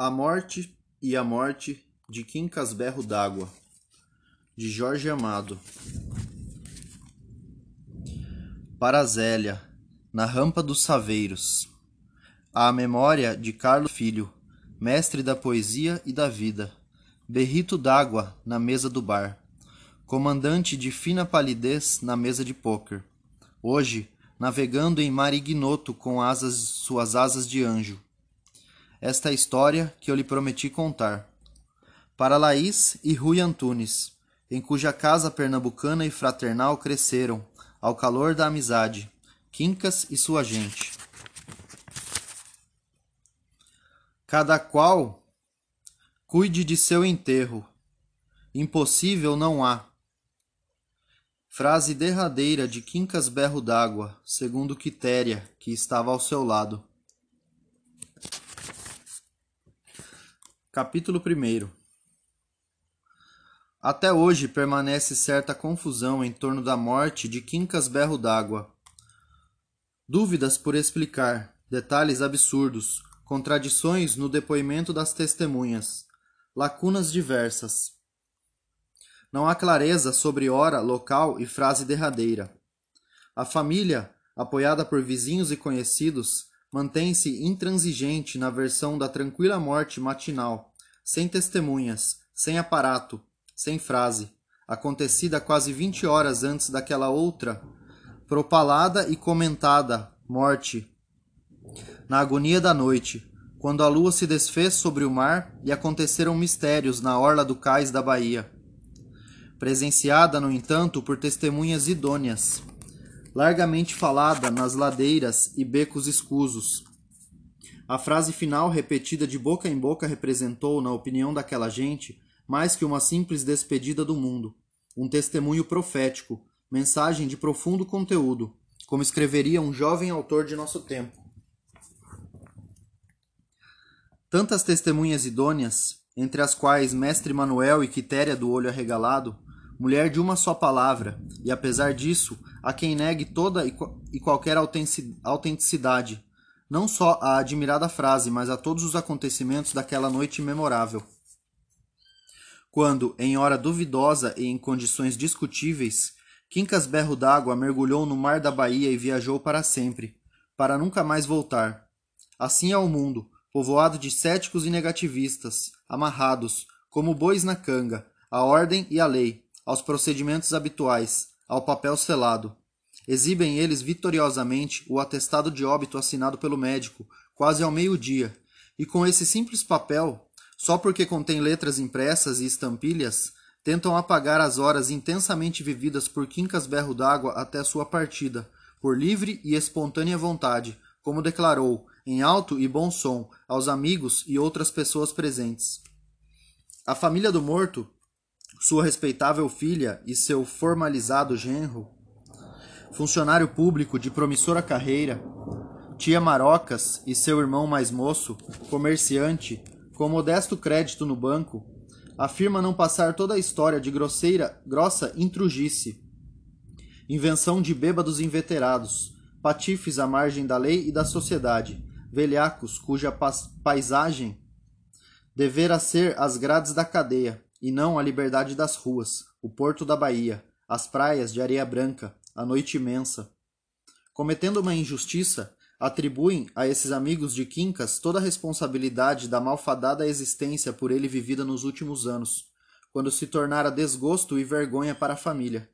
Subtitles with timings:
[0.00, 3.48] A Morte e a Morte de Quincas Berro d'Água,
[4.56, 5.58] de Jorge Amado.
[8.78, 9.60] Para Zélia,
[10.12, 11.68] na rampa dos Saveiros.
[12.54, 14.32] A memória de Carlos Filho,
[14.80, 16.72] mestre da poesia e da vida.
[17.28, 19.36] Berrito d'água na mesa do bar.
[20.06, 23.02] Comandante de fina palidez na mesa de pôquer.
[23.60, 28.00] Hoje, navegando em mar ignoto com asas, suas asas de anjo
[29.00, 31.28] esta história que eu lhe prometi contar.
[32.16, 34.12] Para Laís e Rui Antunes,
[34.50, 37.44] em cuja casa pernambucana e fraternal cresceram,
[37.80, 39.10] ao calor da amizade,
[39.52, 40.92] Quincas e sua gente.
[44.26, 45.22] Cada qual
[46.26, 47.66] cuide de seu enterro.
[48.54, 49.86] Impossível não há.
[51.48, 56.84] Frase derradeira de Quincas Berro d'Água, segundo Quitéria, que estava ao seu lado.
[60.78, 61.68] Capítulo 1
[63.82, 68.72] Até hoje permanece certa confusão em torno da morte de Quincas Berro d'Água.
[70.08, 76.06] Dúvidas por explicar, detalhes absurdos, contradições no depoimento das testemunhas,
[76.54, 77.94] lacunas diversas.
[79.32, 82.56] Não há clareza sobre hora, local e frase derradeira.
[83.34, 90.67] A família, apoiada por vizinhos e conhecidos, mantém-se intransigente na versão da tranquila morte matinal,
[91.08, 93.18] sem testemunhas, sem aparato,
[93.56, 94.28] sem frase,
[94.66, 97.62] acontecida quase vinte horas antes daquela outra,
[98.26, 100.86] propalada e comentada morte.
[102.06, 103.26] Na agonia da noite,
[103.58, 107.90] quando a lua se desfez sobre o mar e aconteceram mistérios na orla do cais
[107.90, 108.52] da Bahia.
[109.58, 112.62] Presenciada, no entanto, por testemunhas idôneas
[113.34, 116.84] largamente falada nas ladeiras e becos escusos.
[117.88, 122.84] A frase final, repetida de boca em boca, representou, na opinião daquela gente, mais que
[122.84, 124.54] uma simples despedida do mundo,
[124.94, 126.38] um testemunho profético,
[126.70, 128.54] mensagem de profundo conteúdo,
[128.86, 131.16] como escreveria um jovem autor de nosso tempo.
[134.28, 139.34] Tantas testemunhas idôneas, entre as quais Mestre Manuel e Quitéria do Olho Arregalado,
[139.80, 146.22] mulher de uma só palavra, e apesar disso, a quem negue toda e qualquer autenticidade,
[146.68, 151.02] não só a admirada frase, mas a todos os acontecimentos daquela noite memorável.
[152.70, 156.12] Quando, em hora duvidosa e em condições discutíveis,
[156.50, 160.16] Quincas Berro d'Água mergulhou no mar da Bahia e viajou para sempre,
[160.56, 161.86] para nunca mais voltar.
[162.38, 168.42] Assim é o mundo, povoado de céticos e negativistas, amarrados, como bois na canga, à
[168.44, 172.56] ordem e à lei, aos procedimentos habituais, ao papel selado.
[173.08, 178.36] Exibem eles vitoriosamente o atestado de óbito assinado pelo médico, quase ao meio-dia,
[178.78, 183.32] e com esse simples papel, só porque contém letras impressas e estampilhas,
[183.64, 188.46] tentam apagar as horas intensamente vividas por Quincas Berro d'Água até sua partida,
[188.78, 194.38] por livre e espontânea vontade, como declarou, em alto e bom som, aos amigos e
[194.38, 195.80] outras pessoas presentes.
[196.86, 197.88] A família do morto
[198.60, 201.88] sua respeitável filha e seu formalizado genro,
[202.92, 205.22] funcionário público de promissora carreira,
[205.96, 208.36] tia Marocas e seu irmão mais moço,
[208.70, 209.62] comerciante,
[209.94, 211.66] com modesto crédito no banco,
[212.16, 216.02] afirma não passar toda a história de grosseira, grossa intrugice,
[217.08, 223.12] invenção de bêbados inveterados, patifes à margem da lei e da sociedade, velhacos cuja
[223.62, 224.38] paisagem
[225.34, 229.96] devera ser as grades da cadeia, e não a liberdade das ruas, o porto da
[229.96, 233.32] Bahia, as praias de areia branca, a noite imensa.
[234.14, 240.72] Cometendo uma injustiça, atribuem a esses amigos de Quincas toda a responsabilidade da malfadada existência
[240.72, 242.44] por ele vivida nos últimos anos,
[242.92, 245.68] quando se tornara desgosto e vergonha para a família.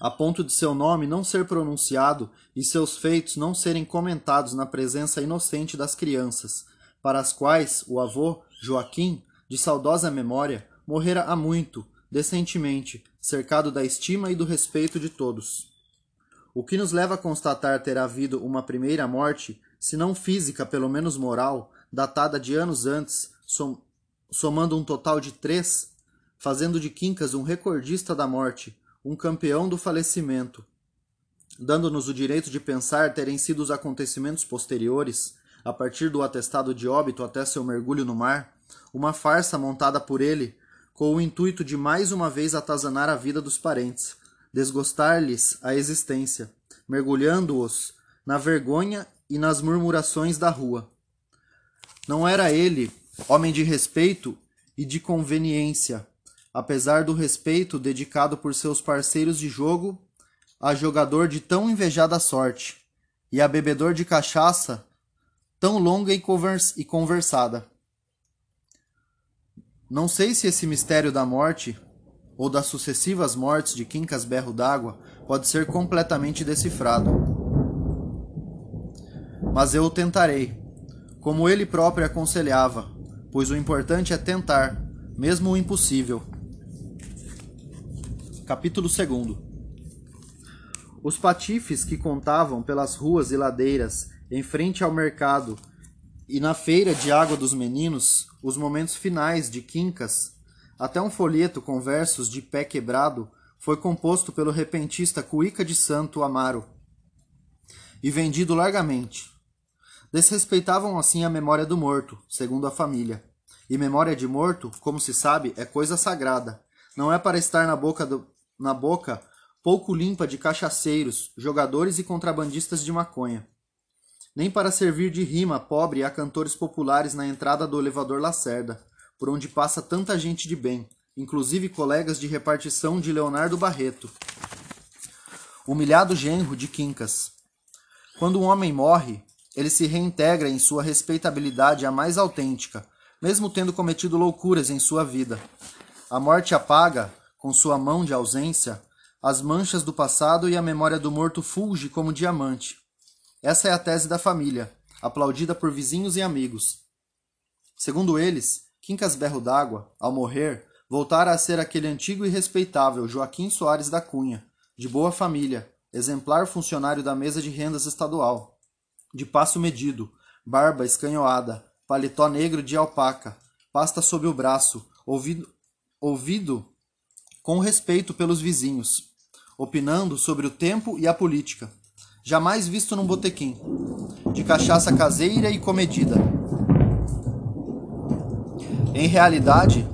[0.00, 4.64] A ponto de seu nome não ser pronunciado e seus feitos não serem comentados na
[4.64, 6.64] presença inocente das crianças,
[7.02, 13.84] para as quais o avô, Joaquim, de saudosa memória, morrera há muito, decentemente, cercado da
[13.84, 15.66] estima e do respeito de todos.
[16.54, 20.88] O que nos leva a constatar ter havido uma primeira morte, se não física, pelo
[20.88, 23.82] menos moral, datada de anos antes, som
[24.30, 25.90] somando um total de três,
[26.38, 30.64] fazendo de Quincas um recordista da morte, um campeão do falecimento,
[31.58, 35.34] dando-nos o direito de pensar terem sido os acontecimentos posteriores,
[35.64, 38.56] a partir do atestado de óbito até seu mergulho no mar,
[38.94, 40.56] uma farsa montada por ele
[40.96, 44.16] com o intuito de mais uma vez atazanar a vida dos parentes,
[44.50, 46.50] desgostar-lhes a existência,
[46.88, 47.92] mergulhando-os
[48.24, 50.90] na vergonha e nas murmurações da rua.
[52.08, 52.90] Não era ele
[53.28, 54.36] homem de respeito
[54.76, 56.06] e de conveniência,
[56.52, 60.00] apesar do respeito dedicado por seus parceiros de jogo
[60.58, 62.78] a jogador de tão invejada sorte,
[63.30, 64.86] e a bebedor de cachaça
[65.60, 67.66] tão longa e, convers conversada.
[69.88, 71.78] Não sei se esse mistério da morte
[72.36, 74.98] ou das sucessivas mortes de Quincas Berro d'Água
[75.28, 77.10] pode ser completamente decifrado.
[79.54, 80.60] Mas eu o tentarei,
[81.20, 82.90] como ele próprio aconselhava,
[83.30, 84.84] pois o importante é tentar,
[85.16, 86.20] mesmo o impossível.
[88.44, 89.36] Capítulo 2
[91.00, 95.56] Os patifes que contavam pelas ruas e ladeiras, em frente ao mercado
[96.28, 100.34] e na feira de água dos meninos, os momentos finais de Quincas,
[100.78, 106.22] até um folheto com versos de pé quebrado, foi composto pelo repentista Cuíca de Santo
[106.22, 106.64] Amaro
[108.02, 109.30] e vendido largamente.
[110.12, 113.24] Desrespeitavam assim a memória do morto, segundo a família.
[113.68, 116.62] E memória de morto, como se sabe, é coisa sagrada.
[116.96, 118.26] Não é para estar na boca, do,
[118.58, 119.20] na boca
[119.62, 123.46] pouco limpa de cachaceiros, jogadores e contrabandistas de maconha.
[124.36, 128.78] Nem para servir de rima pobre a cantores populares na entrada do elevador Lacerda,
[129.18, 130.86] por onde passa tanta gente de bem,
[131.16, 134.10] inclusive colegas de repartição de Leonardo Barreto.
[135.66, 137.32] Humilhado genro de Quincas.
[138.18, 139.24] Quando um homem morre,
[139.56, 142.86] ele se reintegra em sua respeitabilidade a mais autêntica,
[143.22, 145.40] mesmo tendo cometido loucuras em sua vida.
[146.10, 148.82] A morte apaga, com sua mão de ausência,
[149.22, 152.85] as manchas do passado e a memória do morto fulge como diamante.
[153.42, 156.80] Essa é a tese da família, aplaudida por vizinhos e amigos.
[157.76, 163.50] Segundo eles, Quincas Berro d'Água, ao morrer, voltara a ser aquele antigo e respeitável Joaquim
[163.50, 164.46] Soares da Cunha,
[164.76, 168.58] de boa família, exemplar funcionário da mesa de rendas estadual,
[169.12, 170.10] de passo medido,
[170.44, 173.36] barba escanhoada, paletó negro de alpaca,
[173.72, 175.48] pasta sob o braço, ouvido,
[176.00, 176.66] ouvido
[177.42, 179.10] com respeito pelos vizinhos,
[179.58, 181.70] opinando sobre o tempo e a política,
[182.28, 183.56] jamais visto num botequim,
[184.32, 186.16] de cachaça caseira e comedida.
[188.92, 189.88] Em realidade,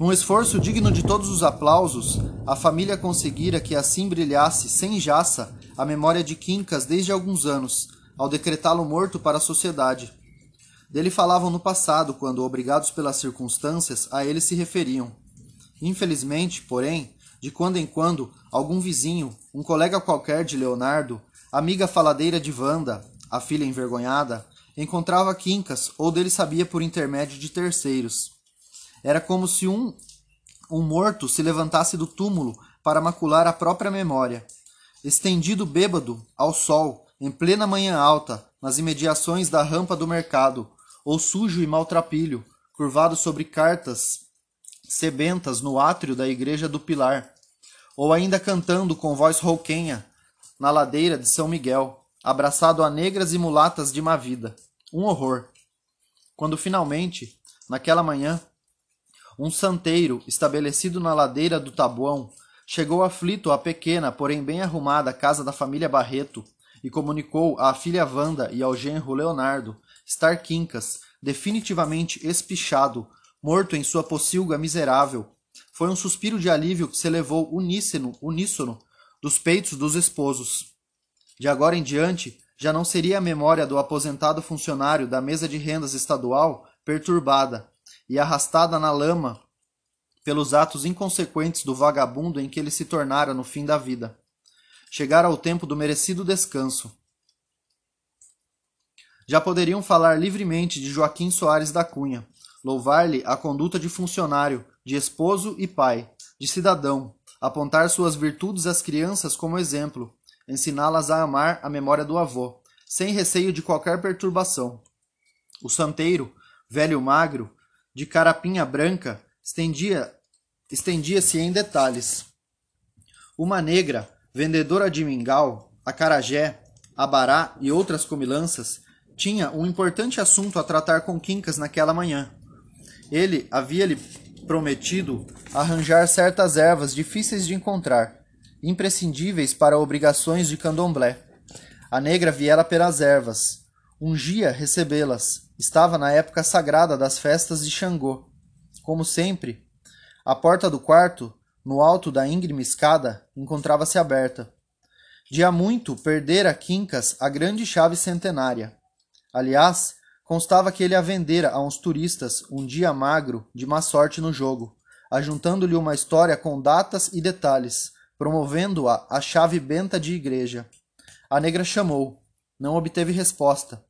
[0.00, 5.54] num esforço digno de todos os aplausos, a família conseguira que assim brilhasse sem jaça
[5.76, 10.10] a memória de Quincas desde alguns anos, ao decretá-lo morto para a sociedade.
[10.88, 15.12] Dele falavam no passado, quando, obrigados pelas circunstâncias, a ele se referiam.
[15.82, 17.10] Infelizmente, porém,
[17.42, 21.20] de quando em quando, algum vizinho, um colega qualquer de Leonardo,
[21.52, 27.50] amiga faladeira de Wanda, a filha envergonhada, encontrava quincas ou dele sabia por intermédio de
[27.50, 28.32] terceiros.
[29.04, 29.94] Era como se um,
[30.70, 34.46] um morto se levantasse do túmulo para macular a própria memória.
[35.04, 40.66] Estendido bêbado ao sol, em plena manhã alta, nas imediações da rampa do mercado,
[41.04, 44.20] ou sujo e maltrapilho, curvado sobre cartas
[44.88, 47.30] sebentas no átrio da igreja do Pilar,
[47.94, 50.06] ou ainda cantando com voz rouquenha
[50.58, 54.54] na ladeira de São Miguel, abraçado a negras e mulatas de má vida.
[54.92, 55.48] Um horror.
[56.36, 57.38] Quando finalmente,
[57.68, 58.40] naquela manhã,
[59.38, 62.30] um santeiro, estabelecido na ladeira do Tabuão,
[62.66, 66.44] chegou aflito à pequena, porém bem arrumada casa da família Barreto
[66.82, 73.06] e comunicou à filha Wanda e ao genro Leonardo estar quincas, definitivamente espichado,
[73.42, 75.26] morto em sua pocilga miserável.
[75.72, 78.78] Foi um suspiro de alívio que se elevou uníssono, uníssono
[79.22, 80.72] dos peitos dos esposos.
[81.38, 85.56] De agora em diante, já não seria a memória do aposentado funcionário da mesa de
[85.56, 87.70] rendas estadual perturbada
[88.08, 89.40] e arrastada na lama
[90.24, 94.18] pelos atos inconsequentes do vagabundo em que ele se tornara no fim da vida.
[94.90, 96.92] Chegara o tempo do merecido descanso.
[99.28, 102.26] Já poderiam falar livremente de Joaquim Soares da Cunha,
[102.62, 108.80] louvar-lhe a conduta de funcionário, de esposo e pai, de cidadão, apontar suas virtudes às
[108.80, 110.14] crianças como exemplo,
[110.46, 114.80] ensiná-las a amar a memória do avô, sem receio de qualquer perturbação.
[115.60, 116.32] O santeiro,
[116.70, 117.50] velho magro,
[117.92, 120.14] de carapinha branca, estendia
[120.70, 122.24] estendia-se em detalhes.
[123.36, 126.62] Uma negra, vendedora de mingau, acarajé,
[126.96, 128.80] abará e outras comilanças,
[129.14, 132.30] tinha um importante assunto a tratar com Quincas naquela manhã.
[133.10, 133.96] Ele havia-lhe
[134.46, 138.20] prometido arranjar certas ervas difíceis de encontrar,
[138.62, 141.18] imprescindíveis para obrigações de candomblé.
[141.90, 143.66] A negra viera pelas ervas,
[144.00, 145.50] ungia recebê-las.
[145.58, 148.28] Estava na época sagrada das festas de Xangô.
[148.82, 149.64] Como sempre,
[150.24, 151.32] a porta do quarto,
[151.64, 154.52] no alto da íngreme escada, encontrava-se aberta.
[155.30, 158.76] De há muito perdera Quincas a grande chave centenária.
[159.32, 164.20] Aliás, Constava que ele a vendera a uns turistas um dia magro de má sorte
[164.20, 164.76] no jogo,
[165.10, 170.68] ajuntando-lhe uma história com datas e detalhes, promovendo-a a chave benta de igreja.
[171.28, 172.22] A negra chamou.
[172.58, 173.84] Não obteve resposta.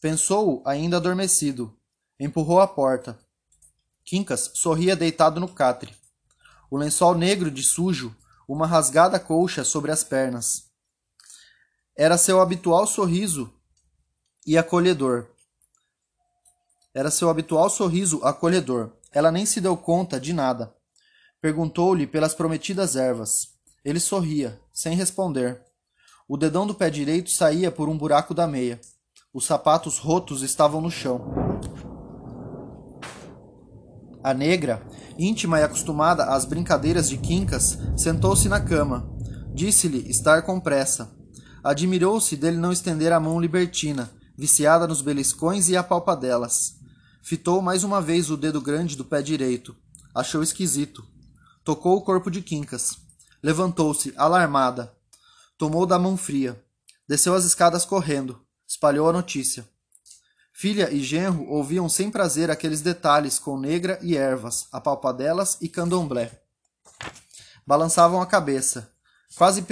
[0.00, 1.74] Pensou ainda adormecido.
[2.20, 3.18] Empurrou a porta.
[4.04, 5.94] Quincas sorria deitado no catre.
[6.70, 8.14] O lençol negro de sujo,
[8.46, 10.70] uma rasgada colcha sobre as pernas.
[11.96, 13.52] Era seu habitual sorriso
[14.46, 15.26] e acolhedor.
[16.98, 18.90] Era seu habitual sorriso acolhedor.
[19.12, 20.74] Ela nem se deu conta de nada.
[21.40, 23.50] Perguntou-lhe pelas prometidas ervas.
[23.84, 25.62] Ele sorria, sem responder.
[26.28, 28.80] O dedão do pé direito saía por um buraco da meia.
[29.32, 31.20] Os sapatos rotos estavam no chão.
[34.20, 34.84] A negra,
[35.16, 39.08] íntima e acostumada às brincadeiras de quincas, sentou-se na cama.
[39.54, 41.16] Disse-lhe estar com pressa.
[41.62, 46.77] Admirou-se dele não estender a mão libertina, viciada nos beliscões e apalpadelas.
[47.28, 49.76] Fitou mais uma vez o dedo grande do pé direito.
[50.14, 51.06] Achou esquisito.
[51.62, 52.96] Tocou o corpo de Quincas.
[53.42, 54.96] Levantou-se, alarmada.
[55.58, 56.58] Tomou da mão fria.
[57.06, 58.40] Desceu as escadas correndo.
[58.66, 59.68] Espalhou a notícia.
[60.54, 66.40] Filha e genro ouviam sem prazer aqueles detalhes com negra e ervas, apalpadelas e candomblé.
[67.66, 68.90] Balançavam a cabeça.
[69.36, 69.66] Quase.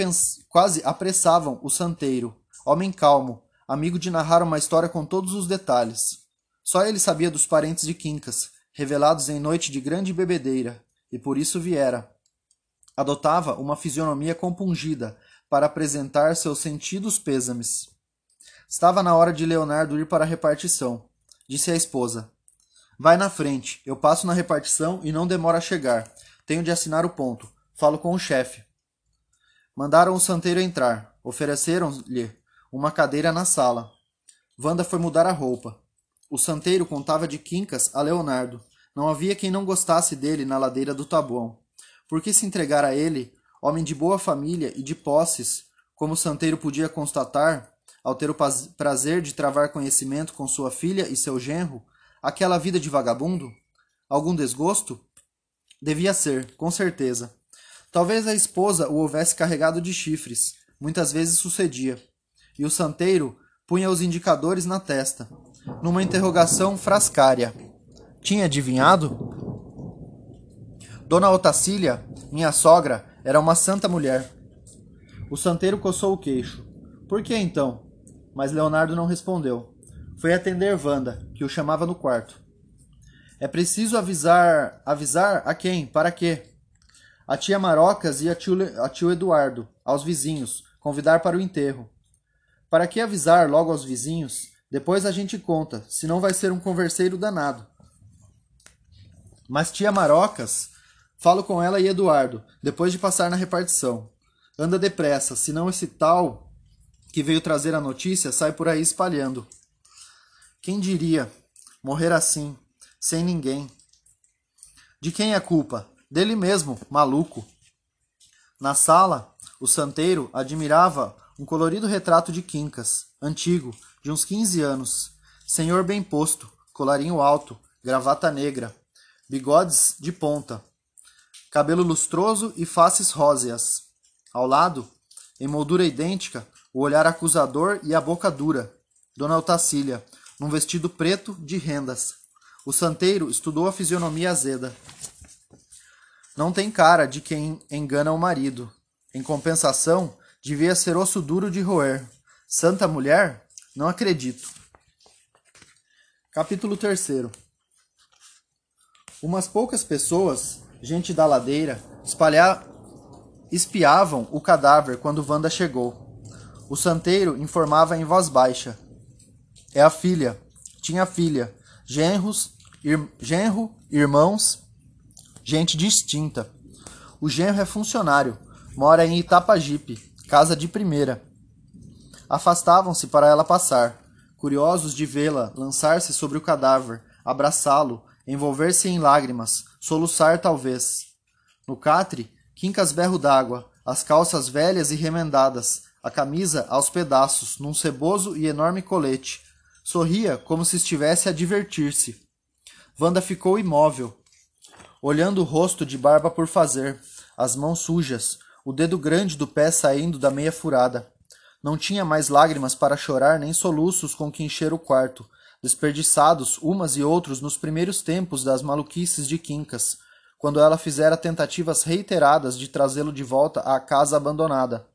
[0.50, 2.36] Quase apressavam o santeiro,
[2.66, 6.25] homem calmo, amigo de narrar uma história com todos os detalhes.
[6.66, 11.38] Só ele sabia dos parentes de Quincas, revelados em noite de grande bebedeira, e por
[11.38, 12.12] isso viera.
[12.96, 15.16] Adotava uma fisionomia compungida
[15.48, 17.88] para apresentar seus sentidos pêsames.
[18.68, 21.08] Estava na hora de Leonardo ir para a repartição.
[21.48, 22.32] Disse à esposa:
[22.98, 26.12] Vai na frente, eu passo na repartição e não demora a chegar.
[26.44, 27.48] Tenho de assinar o ponto.
[27.74, 28.64] Falo com o chefe.
[29.72, 31.16] Mandaram o santeiro entrar.
[31.22, 32.28] Ofereceram-lhe
[32.72, 33.92] uma cadeira na sala.
[34.58, 35.85] Wanda foi mudar a roupa.
[36.28, 38.60] O santeiro contava de quincas a Leonardo.
[38.94, 41.58] Não havia quem não gostasse dele na ladeira do Tabuão.
[42.08, 46.16] Por que se entregar a ele, homem de boa família e de posses, como o
[46.16, 48.36] santeiro podia constatar, ao ter o
[48.76, 51.82] prazer de travar conhecimento com sua filha e seu genro,
[52.22, 53.52] aquela vida de vagabundo?
[54.08, 55.00] Algum desgosto?
[55.80, 57.34] Devia ser, com certeza.
[57.92, 62.02] Talvez a esposa o houvesse carregado de chifres, muitas vezes sucedia,
[62.58, 65.28] e o santeiro punha os indicadores na testa,
[65.82, 67.54] numa interrogação frascária.
[68.20, 69.34] Tinha adivinhado?
[71.06, 74.30] Dona Otacília, minha sogra, era uma santa mulher.
[75.30, 76.64] O santeiro coçou o queixo.
[77.08, 77.86] Por que então?
[78.34, 79.74] Mas Leonardo não respondeu.
[80.18, 82.40] Foi atender Wanda, que o chamava no quarto.
[83.38, 84.80] É preciso avisar.
[84.84, 85.86] Avisar a quem?
[85.86, 86.44] Para quê?
[87.26, 91.90] A tia Marocas e a tio, a tio Eduardo, aos vizinhos, convidar para o enterro.
[92.70, 94.55] Para que avisar logo aos vizinhos?
[94.70, 97.66] Depois a gente conta, senão vai ser um converseiro danado.
[99.48, 100.70] Mas tia Marocas,
[101.16, 104.10] falo com ela e Eduardo, depois de passar na repartição.
[104.58, 106.52] Anda depressa, senão esse tal
[107.12, 109.46] que veio trazer a notícia sai por aí espalhando.
[110.60, 111.30] Quem diria
[111.82, 112.56] morrer assim,
[112.98, 113.70] sem ninguém?
[115.00, 115.88] De quem é a culpa?
[116.10, 117.46] Dele mesmo, maluco.
[118.60, 123.74] Na sala, o santeiro admirava um colorido retrato de Quincas, antigo,
[124.06, 125.10] de uns 15 anos.
[125.44, 128.72] Senhor bem posto, colarinho alto, gravata negra,
[129.28, 130.62] bigodes de ponta,
[131.50, 133.82] cabelo lustroso e faces róseas.
[134.32, 134.88] Ao lado,
[135.40, 138.72] em moldura idêntica, o olhar acusador e a boca dura.
[139.16, 140.04] Dona Otacília,
[140.38, 142.14] num vestido preto de rendas.
[142.64, 144.72] O santeiro estudou a fisionomia azeda.
[146.36, 148.72] Não tem cara de quem engana o marido.
[149.12, 152.08] Em compensação, Devia ser osso duro de roer.
[152.46, 153.45] Santa mulher?
[153.76, 154.48] Não acredito.
[156.32, 157.26] Capítulo 3
[159.22, 162.66] Umas poucas pessoas, gente da ladeira, espalhar,
[163.52, 165.94] espiavam o cadáver quando Wanda chegou.
[166.70, 168.78] O santeiro informava em voz baixa.
[169.74, 170.40] É a filha.
[170.80, 171.54] Tinha filha.
[171.84, 174.62] Genros, ir, genro, irmãos,
[175.44, 176.50] gente distinta.
[177.20, 178.38] O genro é funcionário.
[178.74, 181.22] Mora em Itapajipe casa de primeira.
[182.28, 184.02] Afastavam-se para ela passar,
[184.36, 191.06] curiosos de vê-la lançar-se sobre o cadáver, abraçá-lo, envolver-se em lágrimas, soluçar talvez.
[191.66, 197.74] No catre, quincas berro d'água, as calças velhas e remendadas, a camisa aos pedaços, num
[197.74, 199.42] ceboso e enorme colete.
[199.84, 202.20] Sorria como se estivesse a divertir-se.
[203.00, 204.16] Wanda ficou imóvel,
[205.00, 207.00] olhando o rosto de barba por fazer,
[207.36, 211.12] as mãos sujas, o dedo grande do pé saindo da meia furada.
[211.66, 215.28] Não tinha mais lágrimas para chorar nem soluços com que encher o quarto.
[215.60, 219.98] desperdiçados umas e outros nos primeiros tempos das maluquices de Quincas,
[220.38, 224.86] quando ela fizera tentativas reiteradas de trazê-lo de volta à casa abandonada.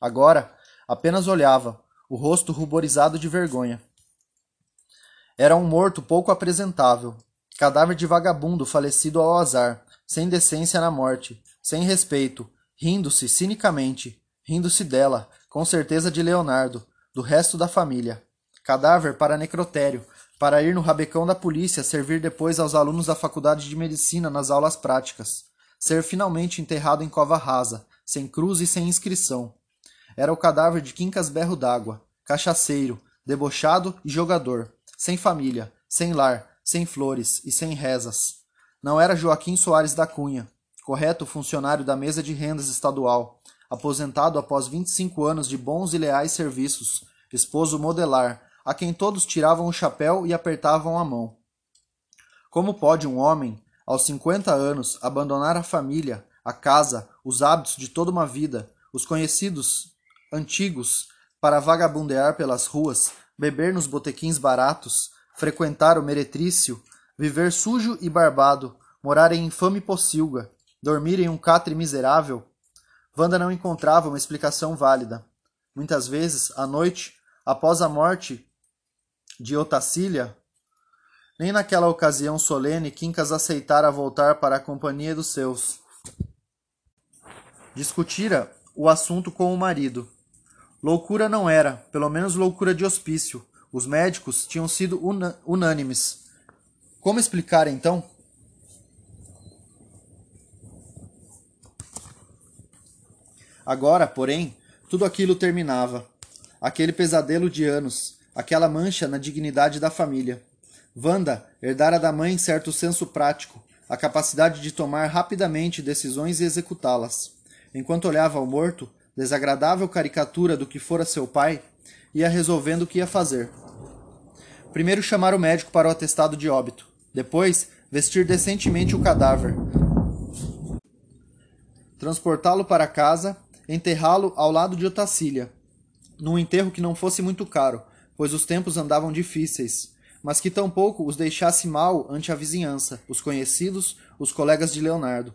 [0.00, 0.52] Agora,
[0.88, 1.80] apenas olhava,
[2.10, 3.80] o rosto ruborizado de vergonha.
[5.38, 7.14] Era um morto pouco apresentável,
[7.56, 14.82] cadáver de vagabundo falecido ao azar, sem decência na morte, sem respeito, rindo-se cinicamente, rindo-se
[14.82, 16.84] dela, com certeza de Leonardo,
[17.14, 18.22] do resto da família.
[18.64, 20.04] Cadáver para necrotério,
[20.38, 24.50] para ir no rabecão da polícia servir depois aos alunos da faculdade de medicina nas
[24.50, 25.44] aulas práticas.
[25.78, 29.54] Ser finalmente enterrado em cova rasa, sem cruz e sem inscrição.
[30.16, 36.48] Era o cadáver de Quincas Berro d'Água, cachaceiro, debochado e jogador, sem família, sem lar,
[36.64, 38.36] sem flores e sem rezas.
[38.82, 40.48] Não era Joaquim Soares da Cunha,
[40.84, 43.35] correto funcionário da mesa de rendas estadual,
[43.70, 49.66] aposentado após 25 anos de bons e leais serviços, esposo modelar, a quem todos tiravam
[49.66, 51.36] o chapéu e apertavam a mão.
[52.50, 57.88] Como pode um homem, aos 50 anos, abandonar a família, a casa, os hábitos de
[57.88, 59.92] toda uma vida, os conhecidos
[60.32, 61.08] antigos,
[61.40, 66.82] para vagabundear pelas ruas, beber nos botequins baratos, frequentar o meretrício,
[67.18, 70.50] viver sujo e barbado, morar em infame pocilga,
[70.82, 72.44] dormir em um catre miserável?
[73.16, 75.24] Wanda não encontrava uma explicação válida.
[75.74, 78.46] Muitas vezes, à noite, após a morte
[79.40, 80.36] de Otacília,
[81.38, 85.80] nem naquela ocasião solene Quincas aceitara voltar para a companhia dos seus.
[87.74, 90.08] Discutira o assunto com o marido.
[90.82, 93.44] Loucura não era, pelo menos loucura de hospício.
[93.72, 95.00] Os médicos tinham sido
[95.44, 96.24] unânimes.
[97.00, 98.02] Como explicar então?
[103.66, 104.56] Agora, porém,
[104.88, 106.06] tudo aquilo terminava.
[106.60, 110.40] Aquele pesadelo de anos, aquela mancha na dignidade da família.
[110.96, 117.32] Wanda herdara da mãe certo senso prático, a capacidade de tomar rapidamente decisões e executá-las.
[117.74, 121.60] Enquanto olhava ao morto, desagradável caricatura do que fora seu pai,
[122.14, 123.50] ia resolvendo o que ia fazer.
[124.72, 126.86] Primeiro chamar o médico para o atestado de óbito.
[127.12, 129.54] Depois, vestir decentemente o cadáver.
[131.98, 133.36] Transportá-lo para casa
[133.68, 135.52] enterrá-lo ao lado de Otacília,
[136.18, 137.82] num enterro que não fosse muito caro,
[138.16, 143.20] pois os tempos andavam difíceis, mas que tampouco os deixasse mal ante a vizinhança, os
[143.20, 145.32] conhecidos, os colegas de Leonardo.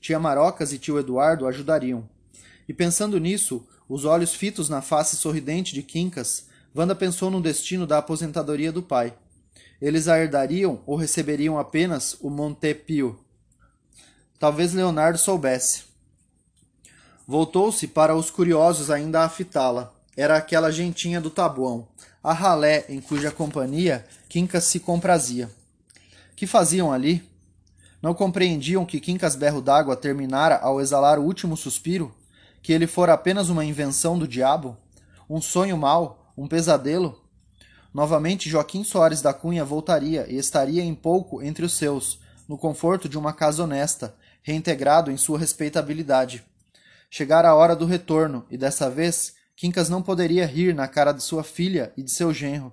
[0.00, 2.08] Tia Marocas e tio Eduardo ajudariam.
[2.68, 7.86] E pensando nisso, os olhos fitos na face sorridente de Quincas, Wanda pensou no destino
[7.86, 9.14] da aposentadoria do pai.
[9.80, 13.18] Eles a herdariam ou receberiam apenas o Montepio?
[14.38, 15.87] Talvez Leonardo soubesse.
[17.30, 19.92] Voltou-se para os curiosos ainda a fitá-la.
[20.16, 21.86] Era aquela gentinha do tabuão,
[22.24, 25.50] a ralé em cuja companhia Quincas se comprazia.
[26.34, 27.22] Que faziam ali?
[28.00, 32.14] Não compreendiam que Quincas Berro d'Água terminara ao exalar o último suspiro?
[32.62, 34.74] Que ele fora apenas uma invenção do diabo?
[35.28, 36.32] Um sonho mau?
[36.34, 37.22] Um pesadelo?
[37.92, 43.06] Novamente Joaquim Soares da Cunha voltaria e estaria em pouco entre os seus, no conforto
[43.06, 46.47] de uma casa honesta, reintegrado em sua respeitabilidade.
[47.10, 51.20] Chegara a hora do retorno, e dessa vez Quincas não poderia rir na cara de
[51.20, 52.72] sua filha e de seu genro.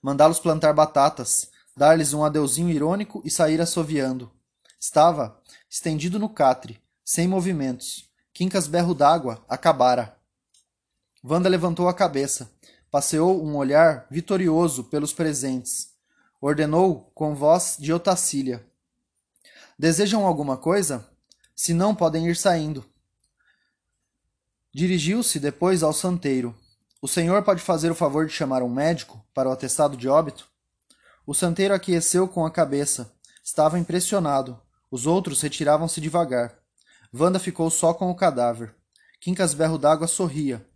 [0.00, 4.30] Mandá-los plantar batatas, dar-lhes um adeuzinho irônico e sair assoviando.
[4.78, 8.08] Estava estendido no catre, sem movimentos.
[8.32, 10.16] Quincas berro d'água acabara.
[11.24, 12.48] Wanda levantou a cabeça,
[12.90, 15.94] passeou um olhar vitorioso pelos presentes.
[16.40, 18.64] Ordenou com voz de Otacília.
[19.76, 21.08] Desejam alguma coisa?
[21.56, 22.84] Se não, podem ir saindo.
[24.74, 26.54] Dirigiu-se depois ao santeiro.
[27.02, 30.48] O senhor pode fazer o favor de chamar um médico para o atestado de óbito?
[31.26, 33.12] O santeiro aqueceu com a cabeça.
[33.44, 34.58] Estava impressionado.
[34.90, 36.56] Os outros retiravam-se devagar.
[37.12, 38.74] Wanda ficou só com o cadáver.
[39.20, 40.66] Quincas Berro d'Água sorria,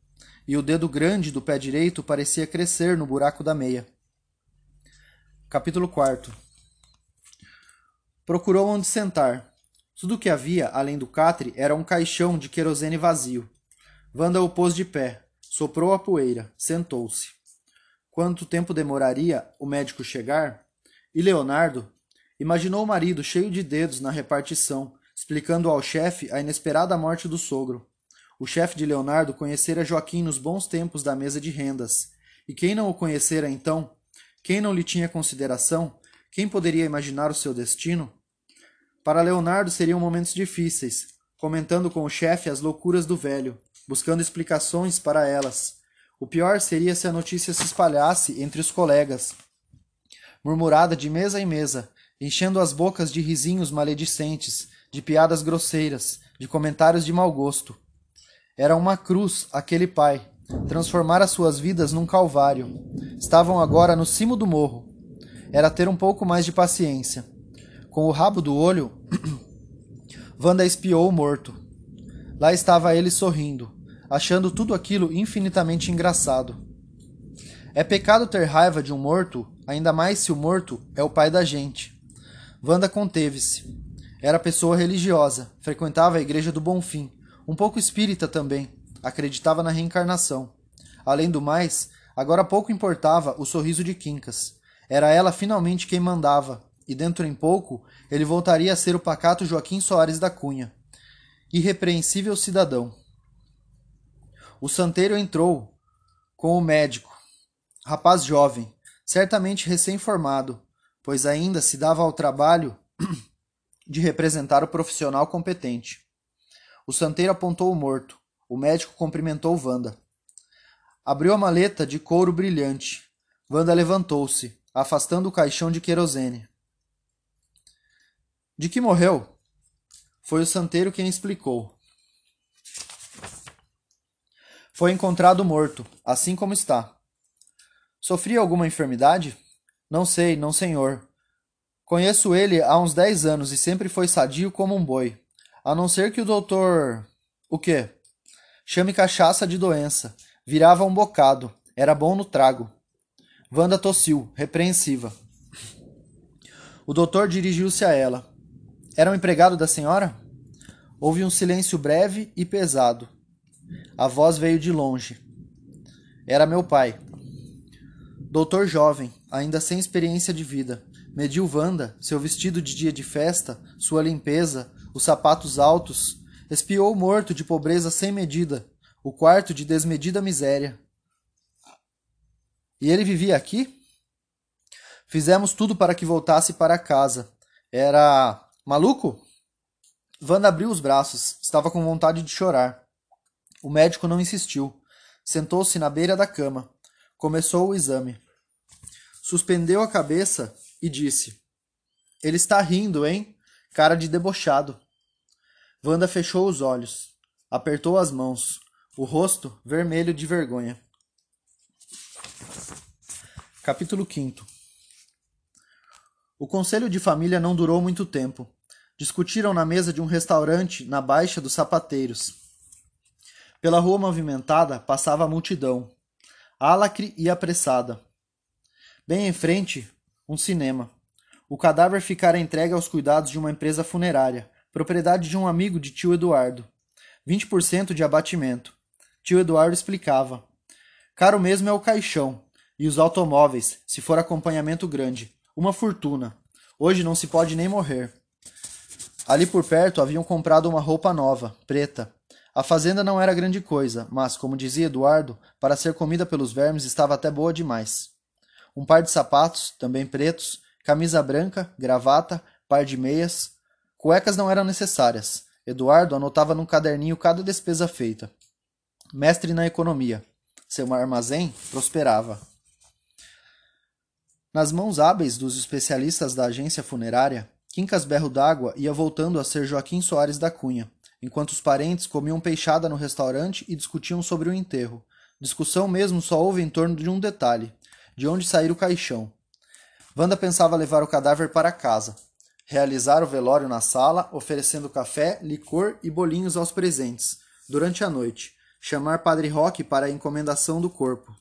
[0.47, 3.87] e o dedo grande do pé direito parecia crescer no buraco da meia.
[5.49, 6.37] Capítulo 4
[8.27, 9.53] Procurou onde sentar.
[9.99, 13.49] Tudo o que havia, além do catre, era um caixão de querosene vazio.
[14.19, 17.29] Wanda o pôs de pé, soprou a poeira, sentou-se.
[18.11, 20.65] Quanto tempo demoraria o médico chegar?
[21.15, 21.87] E Leonardo?
[22.41, 27.37] Imaginou o marido cheio de dedos na repartição, explicando ao chefe a inesperada morte do
[27.37, 27.87] sogro.
[28.39, 32.13] O chefe de Leonardo conhecera Joaquim nos bons tempos da mesa de rendas.
[32.49, 33.91] E quem não o conhecera então?
[34.43, 35.95] Quem não lhe tinha consideração?
[36.33, 38.11] Quem poderia imaginar o seu destino?
[39.05, 44.99] Para Leonardo seriam momentos difíceis, comentando com o chefe as loucuras do velho, buscando explicações
[44.99, 45.77] para elas.
[46.19, 49.35] O pior seria se a notícia se espalhasse entre os colegas.
[50.43, 56.47] murmurada de mesa em mesa, enchendo as bocas de risinhos maledicentes, de piadas grosseiras, de
[56.49, 57.77] comentários de mau gosto.
[58.57, 60.27] Era uma cruz aquele pai,
[60.69, 62.81] transformar as suas vidas num calvário.
[63.19, 64.89] Estavam agora no cimo do morro.
[65.53, 67.25] Era ter um pouco mais de paciência.
[67.91, 68.93] Com o rabo do olho,
[70.43, 71.55] Wanda espiou o morto.
[72.39, 73.73] Lá estava ele sorrindo,
[74.09, 76.57] achando tudo aquilo infinitamente engraçado.
[77.75, 81.31] É pecado ter raiva de um morto, ainda mais se o morto é o pai
[81.31, 82.01] da gente.
[82.65, 83.65] Wanda conteve-se.
[84.23, 87.13] Era pessoa religiosa, frequentava a igreja do Bonfim,
[87.47, 88.69] um pouco espírita também,
[89.03, 90.53] acreditava na reencarnação.
[91.05, 94.57] Além do mais, agora pouco importava o sorriso de Quincas.
[94.89, 99.45] Era ela finalmente quem mandava, e dentro em pouco ele voltaria a ser o pacato
[99.45, 100.73] Joaquim Soares da Cunha.
[101.53, 102.95] Irrepreensível cidadão.
[104.67, 105.79] O santeiro entrou
[106.37, 107.17] com o médico,
[107.85, 108.75] rapaz jovem,
[109.05, 110.61] certamente recém-formado,
[111.05, 112.77] pois ainda se dava ao trabalho
[113.87, 116.05] de representar o profissional competente.
[116.85, 118.19] O santeiro apontou o morto.
[118.49, 119.97] O médico cumprimentou Wanda.
[121.05, 123.09] Abriu a maleta de couro brilhante.
[123.49, 126.49] Wanda levantou-se, afastando o caixão de querosene.
[128.59, 129.39] De que morreu?
[130.23, 131.76] Foi o santeiro quem explicou.
[134.77, 136.95] Foi encontrado morto, assim como está.
[137.99, 139.35] Sofria alguma enfermidade?
[139.91, 141.09] Não sei, não senhor.
[141.83, 145.19] Conheço ele há uns dez anos e sempre foi sadio como um boi.
[145.65, 147.07] A não ser que o doutor.
[147.49, 147.89] O quê?
[148.67, 150.15] Chame cachaça de doença.
[150.47, 151.51] Virava um bocado.
[151.75, 152.71] Era bom no trago.
[153.51, 155.11] Wanda tossiu, repreensiva.
[156.87, 158.31] O doutor dirigiu-se a ela.
[158.95, 160.15] Era um empregado da senhora?
[161.01, 163.16] Houve um silêncio breve e pesado.
[163.97, 165.21] A voz veio de longe.
[166.27, 166.99] Era meu pai.
[168.19, 173.59] Doutor jovem, ainda sem experiência de vida, mediu Wanda, seu vestido de dia de festa,
[173.79, 176.19] sua limpeza, os sapatos altos,
[176.51, 178.67] espiou o morto de pobreza sem medida,
[179.03, 180.79] o quarto de desmedida miséria.
[182.81, 183.81] E ele vivia aqui?
[185.09, 187.33] Fizemos tudo para que voltasse para casa.
[187.73, 189.19] Era maluco?
[190.23, 192.86] Wanda abriu os braços, estava com vontade de chorar.
[193.63, 194.81] O médico não insistiu.
[195.25, 196.71] Sentou-se na beira da cama.
[197.17, 198.19] Começou o exame
[199.27, 201.43] suspendeu a cabeça e disse:
[202.23, 203.37] Ele está rindo, hein?
[203.75, 204.81] Cara de debochado.
[205.85, 207.11] Wanda fechou os olhos,
[207.51, 208.61] apertou as mãos,
[208.97, 210.81] o rosto vermelho de vergonha.
[213.65, 214.47] Capítulo 5
[216.39, 218.49] O conselho de família não durou muito tempo.
[218.97, 222.46] Discutiram na mesa de um restaurante na Baixa dos Sapateiros.
[223.67, 225.91] Pela rua movimentada passava a multidão,
[226.57, 228.01] álacre e apressada.
[229.05, 229.91] Bem em frente,
[230.29, 230.89] um cinema.
[231.49, 235.91] O cadáver ficara entregue aos cuidados de uma empresa funerária, propriedade de um amigo de
[235.91, 236.65] tio Eduardo.
[237.27, 238.73] 20% de abatimento.
[239.21, 240.45] Tio Eduardo explicava.
[241.17, 242.41] Caro mesmo é o caixão.
[242.79, 245.35] E os automóveis, se for acompanhamento grande.
[245.57, 246.37] Uma fortuna.
[246.79, 248.15] Hoje não se pode nem morrer.
[249.27, 252.15] Ali por perto haviam comprado uma roupa nova, preta.
[252.57, 256.85] A fazenda não era grande coisa, mas, como dizia Eduardo, para ser comida pelos vermes
[256.85, 258.17] estava até boa demais
[258.77, 263.53] um par de sapatos, também pretos, camisa branca, gravata, par de meias.
[263.97, 265.45] Cuecas não eram necessárias.
[265.67, 268.31] Eduardo anotava num caderninho cada despesa feita.
[269.13, 270.23] Mestre na economia.
[270.69, 272.39] Seu armazém prosperava.
[274.53, 279.67] Nas mãos hábeis dos especialistas da agência funerária, Quincas Berro d'Água ia voltando a ser
[279.67, 280.91] Joaquim Soares da Cunha,
[281.23, 285.05] enquanto os parentes comiam peixada no restaurante e discutiam sobre o enterro.
[285.41, 287.73] Discussão mesmo só houve em torno de um detalhe:
[288.17, 289.33] de onde sair o caixão.
[290.17, 292.17] Wanda pensava levar o cadáver para casa,
[292.65, 298.55] realizar o velório na sala, oferecendo café, licor e bolinhos aos presentes, durante a noite,
[298.81, 301.37] chamar Padre Roque para a encomendação do corpo,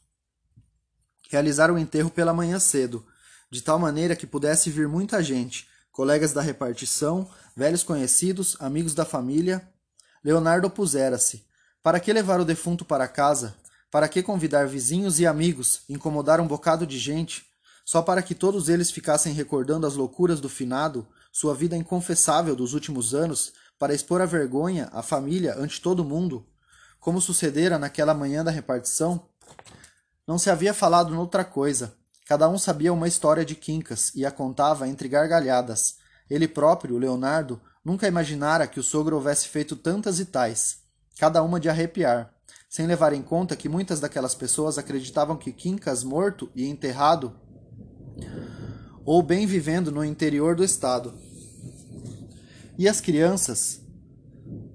[1.30, 3.06] realizar o enterro pela manhã cedo,
[3.50, 9.06] de tal maneira que pudesse vir muita gente, colegas da repartição, velhos conhecidos, amigos da
[9.06, 9.66] família.
[10.24, 11.46] Leonardo opusera-se.
[11.82, 13.56] Para que levar o defunto para casa?
[13.90, 17.46] Para que convidar vizinhos e amigos, incomodar um bocado de gente,
[17.86, 22.74] só para que todos eles ficassem recordando as loucuras do finado, sua vida inconfessável dos
[22.74, 26.46] últimos anos, para expor a vergonha, a família, ante todo mundo,
[27.00, 29.30] como sucedera naquela manhã da repartição?
[30.28, 31.94] Não se havia falado noutra coisa.
[32.26, 35.98] Cada um sabia uma história de Quincas e a contava entre gargalhadas.
[36.30, 40.80] Ele próprio, Leonardo, nunca imaginara que o sogro houvesse feito tantas e tais,
[41.18, 42.36] cada uma de arrepiar
[42.76, 47.34] sem levar em conta que muitas daquelas pessoas acreditavam que Quincas morto e enterrado
[49.06, 51.14] ou bem vivendo no interior do estado.
[52.78, 53.80] E as crianças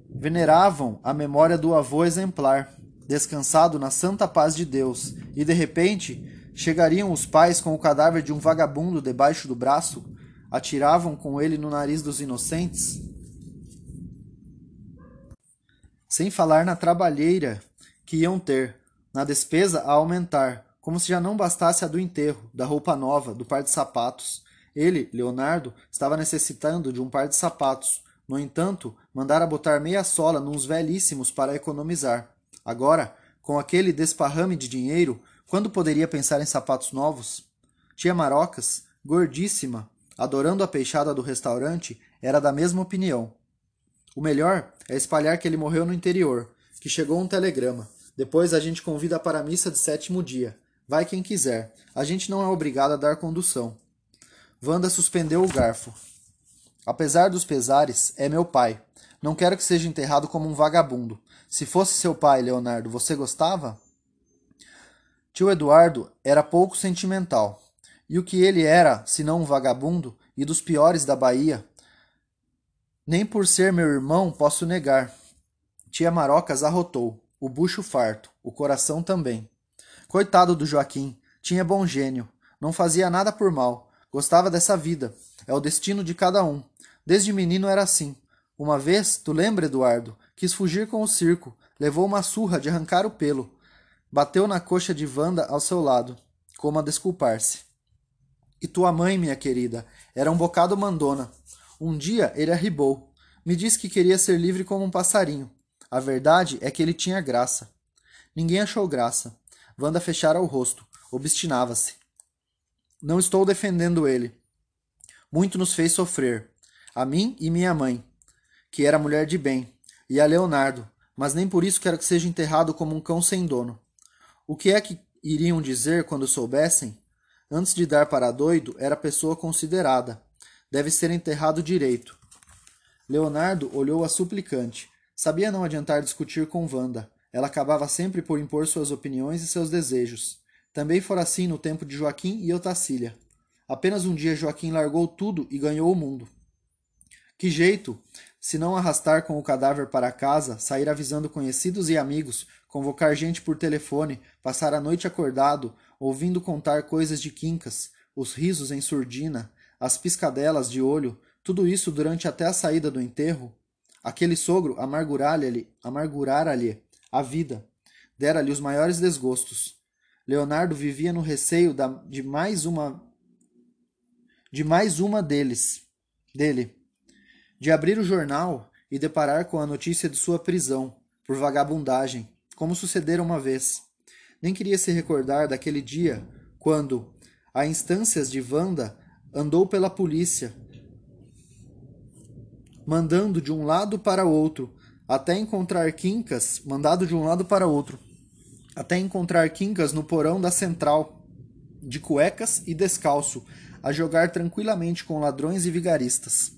[0.09, 2.73] veneravam a memória do avô exemplar,
[3.07, 8.23] descansado na santa paz de Deus, e de repente chegariam os pais com o cadáver
[8.23, 10.03] de um vagabundo debaixo do braço,
[10.51, 13.01] atiravam com ele no nariz dos inocentes?
[16.09, 17.63] Sem falar na trabalheira
[18.05, 18.77] que iam ter,
[19.15, 23.33] na despesa a aumentar, como se já não bastasse a do enterro, da roupa nova,
[23.33, 24.43] do par de sapatos.
[24.75, 28.03] Ele, Leonardo, estava necessitando de um par de sapatos.
[28.27, 32.35] No entanto, mandara botar meia sola nos velhíssimos para economizar.
[32.65, 37.45] Agora, com aquele desparrame de dinheiro, quando poderia pensar em sapatos novos?
[37.95, 39.89] Tia Marocas, gordíssima,
[40.21, 43.33] adorando a peixada do restaurante, era da mesma opinião.
[44.15, 47.89] O melhor é espalhar que ele morreu no interior, que chegou um telegrama.
[48.15, 50.59] Depois a gente convida para a missa de sétimo dia.
[50.87, 51.73] Vai quem quiser.
[51.95, 53.75] A gente não é obrigado a dar condução.
[54.63, 55.91] Wanda suspendeu o garfo.
[56.85, 58.79] Apesar dos pesares, é meu pai.
[59.23, 61.19] Não quero que seja enterrado como um vagabundo.
[61.49, 63.81] Se fosse seu pai, Leonardo, você gostava?
[65.33, 67.60] Tio Eduardo era pouco sentimental.
[68.11, 71.65] E o que ele era, senão um vagabundo, e dos piores da Bahia?
[73.07, 75.15] Nem por ser meu irmão posso negar.
[75.93, 79.49] Tia Marocas arrotou, o bucho farto, o coração também.
[80.09, 82.29] Coitado do Joaquim, tinha bom gênio,
[82.61, 85.15] não fazia nada por mal, gostava dessa vida,
[85.47, 86.65] é o destino de cada um.
[87.07, 88.17] Desde menino era assim.
[88.59, 93.07] Uma vez, tu lembra, Eduardo, quis fugir com o circo, levou uma surra de arrancar
[93.07, 93.55] o pelo.
[94.11, 96.17] Bateu na coxa de Wanda ao seu lado,
[96.59, 97.70] como a desculpar-se.
[98.61, 101.31] E tua mãe, minha querida, era um bocado mandona.
[101.81, 103.13] Um dia ele arribou.
[103.45, 105.51] Me disse que queria ser livre como um passarinho.
[105.91, 107.73] A verdade é que ele tinha graça.
[108.37, 109.35] Ninguém achou graça.
[109.79, 110.87] Wanda fechara o rosto.
[111.11, 111.95] Obstinava-se.
[113.03, 114.35] Não estou defendendo ele.
[115.33, 116.51] Muito nos fez sofrer.
[116.95, 118.05] A mim e minha mãe,
[118.71, 119.73] que era mulher de bem,
[120.09, 123.47] e a Leonardo, mas nem por isso quero que seja enterrado como um cão sem
[123.47, 123.79] dono.
[124.47, 126.99] O que é que iriam dizer quando soubessem?
[127.51, 130.23] Antes de dar para doido, era pessoa considerada.
[130.71, 132.17] Deve ser enterrado direito.
[133.09, 134.89] Leonardo olhou a suplicante.
[135.17, 137.11] Sabia não adiantar discutir com Wanda.
[137.33, 140.39] Ela acabava sempre por impor suas opiniões e seus desejos.
[140.73, 143.17] Também fora assim no tempo de Joaquim e Otacília.
[143.67, 146.29] Apenas um dia Joaquim largou tudo e ganhou o mundo.
[147.37, 148.01] Que jeito,
[148.41, 153.43] se não arrastar com o cadáver para casa, sair avisando conhecidos e amigos, convocar gente
[153.43, 159.53] por telefone, passar a noite acordado, ouvindo contar coisas de quincas, os risos em surdina,
[159.79, 163.53] as piscadelas de olho, tudo isso durante até a saída do enterro?
[164.03, 166.53] Aquele sogro amargurara-lhe amargurara
[167.11, 167.67] a vida.
[168.17, 169.77] Dera-lhe os maiores desgostos.
[170.27, 173.03] Leonardo vivia no receio da, de mais uma
[174.53, 175.83] de mais uma deles,
[176.35, 176.77] dele,
[177.61, 182.29] de abrir o jornal e deparar com a notícia de sua prisão por vagabundagem,
[182.61, 183.85] como sucedera uma vez.
[184.43, 186.23] Nem queria se recordar daquele dia
[186.59, 187.11] quando,
[187.55, 188.95] a instâncias de Wanda,
[189.33, 190.53] andou pela polícia,
[192.87, 194.75] mandando de um lado para outro
[195.09, 197.99] até encontrar Quincas, mandado de um lado para outro,
[198.77, 201.27] até encontrar Quincas no porão da central,
[201.83, 203.43] de cuecas e descalço,
[203.83, 206.53] a jogar tranquilamente com ladrões e vigaristas.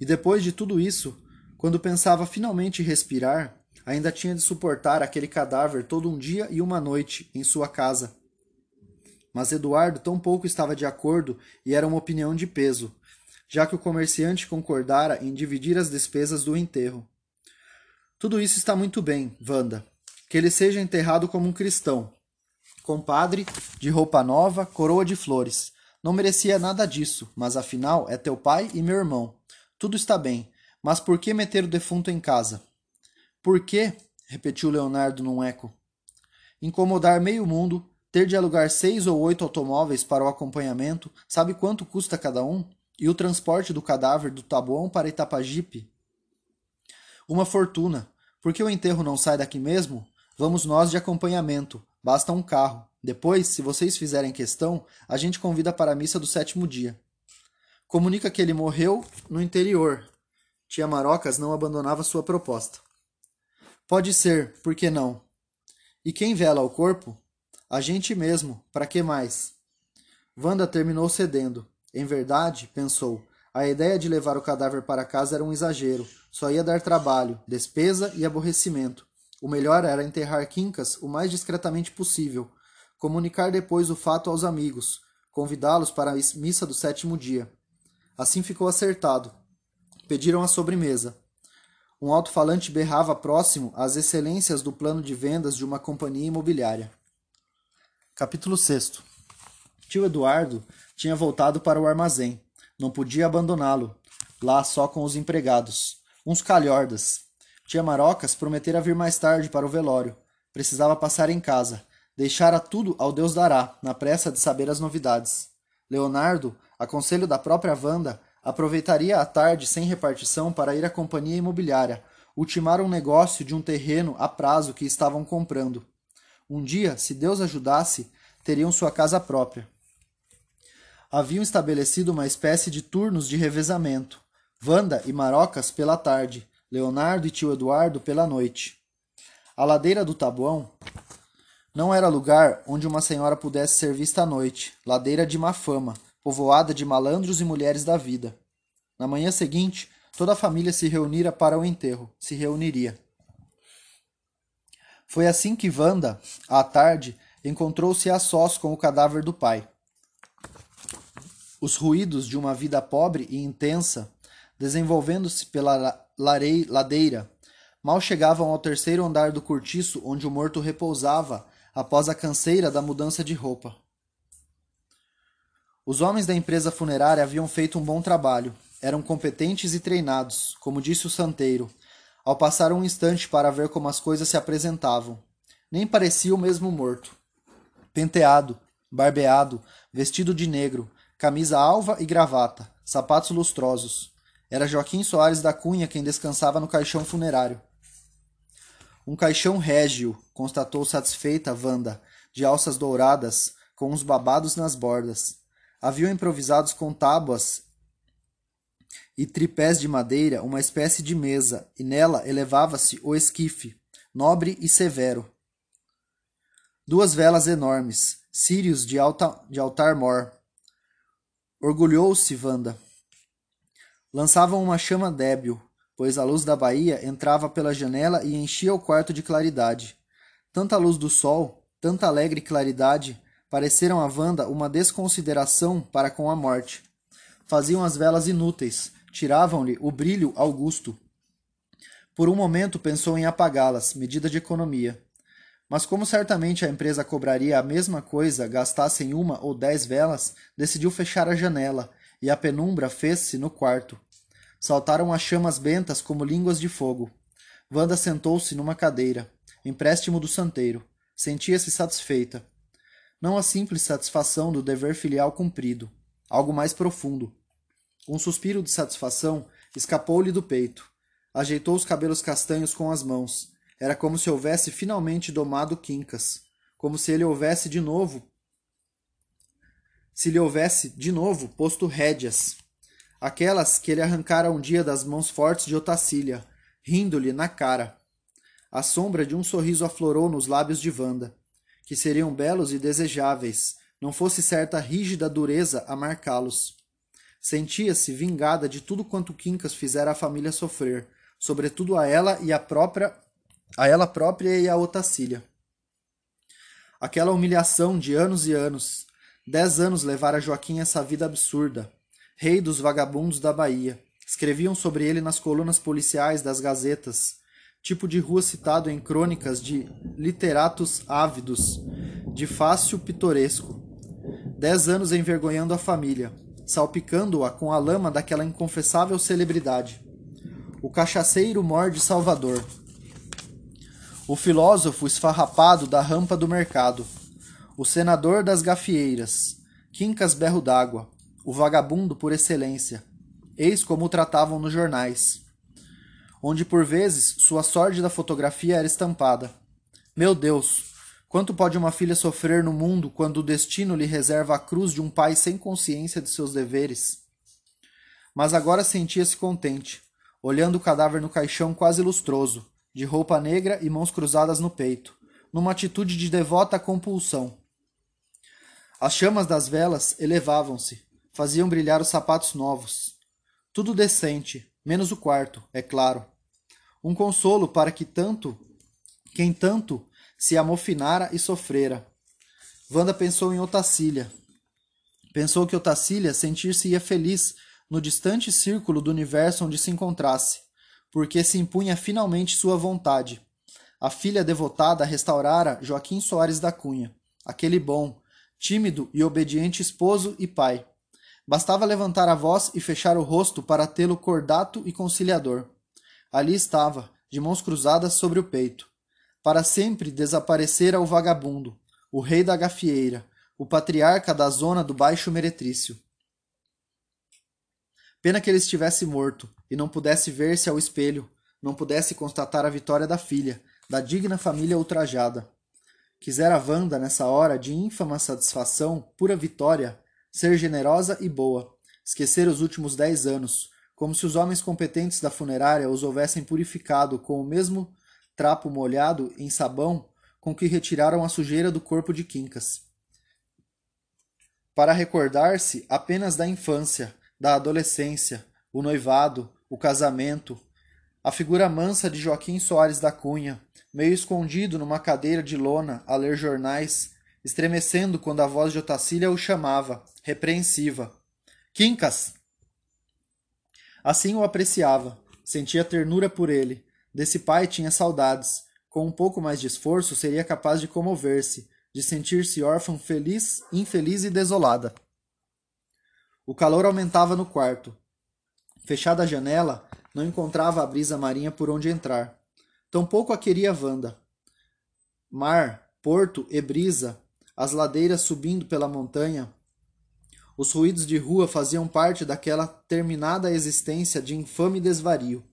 [0.00, 1.14] E depois de tudo isso,
[1.58, 3.55] quando pensava finalmente respirar,
[3.86, 8.16] ainda tinha de suportar aquele cadáver todo um dia e uma noite em sua casa.
[9.32, 12.92] Mas Eduardo tão pouco estava de acordo e era uma opinião de peso,
[13.48, 17.06] já que o comerciante concordara em dividir as despesas do enterro.
[18.18, 19.86] Tudo isso está muito bem, Wanda.
[20.28, 22.12] Que ele seja enterrado como um cristão,
[22.82, 23.46] compadre,
[23.78, 25.72] de roupa nova, coroa de flores.
[26.02, 29.36] Não merecia nada disso, mas afinal é teu pai e meu irmão.
[29.78, 30.50] Tudo está bem,
[30.82, 32.62] mas por que meter o defunto em casa?
[33.46, 33.92] Por que?
[34.26, 35.72] repetiu Leonardo num eco.
[36.60, 41.86] Incomodar meio mundo, ter de alugar seis ou oito automóveis para o acompanhamento, sabe quanto
[41.86, 42.68] custa cada um?
[42.98, 45.88] E o transporte do cadáver do Taboão para Itapajipe?
[47.28, 48.10] Uma fortuna.
[48.42, 50.04] Por que o enterro não sai daqui mesmo?
[50.36, 51.80] Vamos nós de acompanhamento.
[52.02, 52.84] Basta um carro.
[53.00, 56.98] Depois, se vocês fizerem questão, a gente convida para a missa do sétimo dia.
[57.86, 60.04] Comunica que ele morreu no interior.
[60.66, 62.84] Tia Marocas não abandonava sua proposta.
[63.88, 65.22] Pode ser, por que não?
[66.04, 67.16] E quem vela o corpo?
[67.70, 69.52] A gente mesmo, para que mais?
[70.36, 71.64] Wanda terminou cedendo.
[71.94, 73.22] Em verdade, pensou,
[73.54, 76.04] a ideia de levar o cadáver para casa era um exagero.
[76.32, 79.06] Só ia dar trabalho, despesa e aborrecimento.
[79.40, 82.50] O melhor era enterrar Quincas o mais discretamente possível,
[82.98, 87.48] comunicar depois o fato aos amigos, convidá-los para a missa do sétimo dia.
[88.18, 89.32] Assim ficou acertado.
[90.08, 91.16] Pediram a sobremesa.
[92.00, 96.90] Um alto-falante berrava próximo as excelências do plano de vendas de uma companhia imobiliária.
[98.14, 99.00] Capítulo 6
[99.88, 100.62] Tio Eduardo
[100.94, 102.38] tinha voltado para o armazém.
[102.78, 103.96] Não podia abandoná-lo,
[104.42, 105.96] lá só com os empregados.
[106.26, 107.20] Uns calhordas.
[107.66, 110.14] Tia Marocas prometera vir mais tarde para o velório.
[110.52, 111.82] Precisava passar em casa.
[112.14, 115.48] Deixara tudo ao Deus dará, na pressa de saber as novidades.
[115.90, 121.34] Leonardo, a conselho da própria Wanda, Aproveitaria a tarde sem repartição para ir à companhia
[121.34, 122.04] imobiliária,
[122.36, 125.84] ultimar um negócio de um terreno a prazo que estavam comprando.
[126.48, 128.08] Um dia, se Deus ajudasse,
[128.44, 129.68] teriam sua casa própria.
[131.10, 134.20] Haviam estabelecido uma espécie de turnos de revezamento.
[134.60, 138.78] Vanda e Marocas pela tarde, Leonardo e tio Eduardo pela noite.
[139.56, 140.70] A ladeira do Tabuão
[141.74, 145.94] não era lugar onde uma senhora pudesse ser vista à noite, ladeira de má fama,
[146.26, 148.36] povoada de malandros e mulheres da vida.
[148.98, 152.98] Na manhã seguinte, toda a família se reunira para o enterro, se reuniria.
[155.06, 159.68] Foi assim que Wanda, à tarde, encontrou-se a sós com o cadáver do pai.
[161.60, 164.12] Os ruídos de uma vida pobre e intensa,
[164.58, 167.30] desenvolvendo-se pela larei, ladeira,
[167.80, 172.82] mal chegavam ao terceiro andar do cortiço onde o morto repousava após a canseira da
[172.82, 173.76] mudança de roupa.
[175.88, 178.52] Os homens da empresa funerária haviam feito um bom trabalho.
[178.82, 181.70] Eram competentes e treinados, como disse o santeiro,
[182.24, 185.16] ao passar um instante para ver como as coisas se apresentavam.
[185.70, 187.16] Nem parecia o mesmo morto.
[187.94, 188.58] Penteado,
[188.90, 194.10] barbeado, vestido de negro, camisa alva e gravata, sapatos lustrosos.
[194.50, 197.60] Era Joaquim Soares da Cunha quem descansava no caixão funerário.
[199.06, 205.45] Um caixão régio, constatou satisfeita Wanda, de alças douradas, com uns babados nas bordas
[205.80, 207.64] haviam improvisados com tábuas
[209.16, 213.78] e tripés de madeira uma espécie de mesa, e nela elevava-se o esquife,
[214.14, 215.30] nobre e severo.
[216.86, 220.32] Duas velas enormes, círios de, alta, de altar-mor.
[221.60, 222.78] Orgulhou-se Vanda.
[224.12, 225.60] Lançavam uma chama débil,
[225.96, 229.96] pois a luz da baía entrava pela janela e enchia o quarto de claridade.
[230.52, 236.36] Tanta luz do sol, tanta alegre claridade, pareceram a Wanda uma desconsideração para com a
[236.36, 236.82] morte.
[237.46, 240.96] Faziam as velas inúteis, tiravam-lhe o brilho augusto.
[242.14, 245.00] Por um momento pensou em apagá-las, medida de economia.
[245.68, 250.90] Mas como certamente a empresa cobraria a mesma coisa gastassem uma ou dez velas, decidiu
[250.90, 251.90] fechar a janela,
[252.22, 253.98] e a penumbra fez-se no quarto.
[254.58, 257.10] Saltaram as chamas bentas como línguas de fogo.
[257.70, 259.30] Wanda sentou-se numa cadeira,
[259.64, 260.84] empréstimo do santeiro.
[261.14, 262.42] Sentia-se satisfeita
[263.20, 265.90] não a simples satisfação do dever filial cumprido,
[266.28, 267.32] algo mais profundo.
[268.08, 270.90] Um suspiro de satisfação escapou-lhe do peito.
[271.34, 273.52] Ajeitou os cabelos castanhos com as mãos.
[273.80, 276.42] Era como se houvesse finalmente domado Quincas,
[276.78, 278.26] como se ele houvesse de novo
[280.16, 282.56] se lhe houvesse de novo posto rédeas,
[283.20, 286.42] aquelas que ele arrancara um dia das mãos fortes de Otacília,
[286.82, 287.98] rindo-lhe na cara.
[288.72, 291.36] A sombra de um sorriso aflorou nos lábios de Vanda
[291.86, 296.76] que seriam belos e desejáveis, não fosse certa rígida dureza a marcá-los.
[297.40, 301.06] Sentia-se vingada de tudo quanto Quincas fizera a família sofrer,
[301.38, 303.14] sobretudo a ela e a própria
[303.76, 305.44] a ela própria e a Otacília.
[307.00, 309.06] Aquela humilhação de anos e anos.
[309.46, 311.92] Dez anos levara Joaquim essa vida absurda.
[312.36, 314.02] Rei dos vagabundos da Bahia.
[314.26, 317.36] Escreviam sobre ele nas colunas policiais das gazetas
[317.86, 321.80] tipo de rua citado em crônicas de literatos ávidos,
[322.34, 323.80] de fácil pitoresco.
[324.58, 326.32] Dez anos envergonhando a família,
[326.66, 330.04] salpicando-a com a lama daquela inconfessável celebridade.
[330.82, 332.60] O cachaceiro mor de Salvador.
[334.26, 337.06] O filósofo esfarrapado da rampa do mercado.
[337.78, 339.58] O senador das gafieiras.
[339.92, 341.08] Quincas berro d'água.
[341.44, 343.04] O vagabundo por excelência.
[343.56, 345.45] Eis como o tratavam nos jornais
[346.42, 349.54] onde por vezes sua sórdida fotografia era estampada.
[350.14, 350.94] Meu Deus,
[351.28, 355.00] quanto pode uma filha sofrer no mundo quando o destino lhe reserva a cruz de
[355.00, 357.18] um pai sem consciência de seus deveres?
[358.34, 360.02] Mas agora sentia-se contente,
[360.42, 365.14] olhando o cadáver no caixão quase lustroso, de roupa negra e mãos cruzadas no peito,
[365.52, 367.58] numa atitude de devota compulsão.
[368.98, 373.14] As chamas das velas elevavam-se, faziam brilhar os sapatos novos.
[373.72, 376.24] Tudo decente, menos o quarto, é claro
[377.06, 378.58] um consolo para que tanto
[379.32, 380.04] quem tanto
[380.36, 382.04] se amofinara e sofrera.
[382.90, 384.28] Wanda pensou em Otacília.
[385.32, 387.54] Pensou que Otacília sentir-se-ia feliz
[387.88, 390.62] no distante círculo do universo onde se encontrasse,
[391.12, 393.40] porque se impunha finalmente sua vontade.
[394.00, 397.14] A filha devotada restaurara Joaquim Soares da Cunha,
[397.44, 398.20] aquele bom,
[398.58, 400.84] tímido e obediente esposo e pai.
[401.46, 405.68] Bastava levantar a voz e fechar o rosto para tê-lo cordato e conciliador.
[406.32, 408.88] Ali estava, de mãos cruzadas sobre o peito.
[409.42, 411.78] Para sempre desaparecera o vagabundo,
[412.10, 413.24] o rei da gafieira,
[413.56, 415.96] o patriarca da zona do Baixo Meretrício.
[418.20, 421.30] Pena que ele estivesse morto e não pudesse ver-se ao espelho,
[421.62, 425.48] não pudesse constatar a vitória da filha, da digna família ultrajada.
[426.18, 429.96] Quisera Wanda, nessa hora de ínfama satisfação, pura vitória,
[430.36, 431.74] ser generosa e boa,
[432.04, 437.18] esquecer os últimos dez anos, como se os homens competentes da funerária os houvessem purificado
[437.18, 437.96] com o mesmo
[438.36, 440.06] trapo molhado em sabão
[440.38, 442.82] com que retiraram a sujeira do corpo de Quincas.
[444.74, 450.60] Para recordar-se apenas da infância, da adolescência, o noivado, o casamento,
[451.24, 453.58] a figura mansa de Joaquim Soares da Cunha,
[453.90, 457.15] meio escondido numa cadeira de lona a ler jornais,
[457.46, 461.14] estremecendo quando a voz de Otacília o chamava, repreensiva.
[461.72, 462.34] Quincas!
[464.02, 466.84] Assim o apreciava, sentia ternura por ele.
[467.14, 468.64] Desse pai tinha saudades.
[468.88, 474.24] Com um pouco mais de esforço, seria capaz de comover-se, de sentir-se órfã feliz, infeliz
[474.24, 474.92] e desolada.
[476.44, 477.96] O calor aumentava no quarto.
[478.84, 482.40] Fechada a janela, não encontrava a brisa marinha por onde entrar.
[482.90, 484.18] Tampouco a queria Wanda.
[485.30, 487.20] Mar, porto e brisa,
[487.56, 489.52] as ladeiras subindo pela montanha,
[490.56, 495.44] os ruídos de rua faziam parte daquela terminada existência de infame desvario.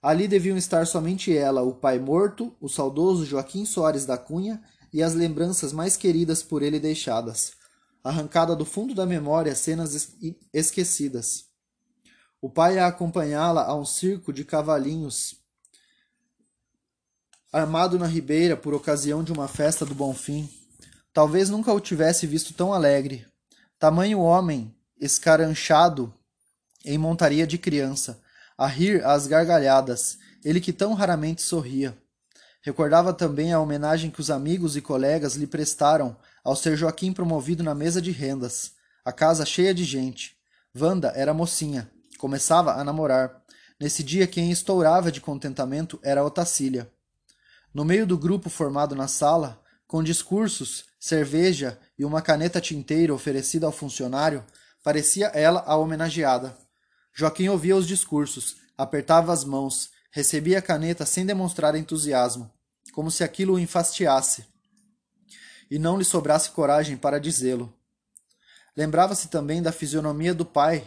[0.00, 5.02] Ali deviam estar somente ela, o pai morto, o saudoso Joaquim Soares da Cunha e
[5.02, 7.52] as lembranças mais queridas por ele deixadas,
[8.02, 10.16] arrancada do fundo da memória cenas
[10.52, 11.46] esquecidas.
[12.40, 15.36] O pai a acompanhá-la a um circo de cavalinhos
[17.52, 20.48] armado na ribeira por ocasião de uma festa do Bonfim.
[21.18, 23.26] Talvez nunca o tivesse visto tão alegre.
[23.76, 26.14] Tamanho homem, escaranchado
[26.84, 28.20] em montaria de criança,
[28.56, 31.98] a rir às gargalhadas, ele que tão raramente sorria.
[32.62, 37.64] Recordava também a homenagem que os amigos e colegas lhe prestaram ao ser Joaquim promovido
[37.64, 40.36] na mesa de rendas, a casa cheia de gente.
[40.72, 43.42] Wanda era mocinha, começava a namorar.
[43.80, 46.88] Nesse dia quem estourava de contentamento era Otacília.
[47.74, 53.64] No meio do grupo formado na sala, com discursos, cerveja e uma caneta tinteira oferecida
[53.64, 54.44] ao funcionário,
[54.84, 56.56] parecia ela a homenageada.
[57.14, 62.52] Joaquim ouvia os discursos, apertava as mãos, recebia a caneta sem demonstrar entusiasmo,
[62.92, 64.44] como se aquilo o enfastiasse
[65.70, 67.72] e não lhe sobrasse coragem para dizê-lo.
[68.76, 70.86] Lembrava-se também da fisionomia do pai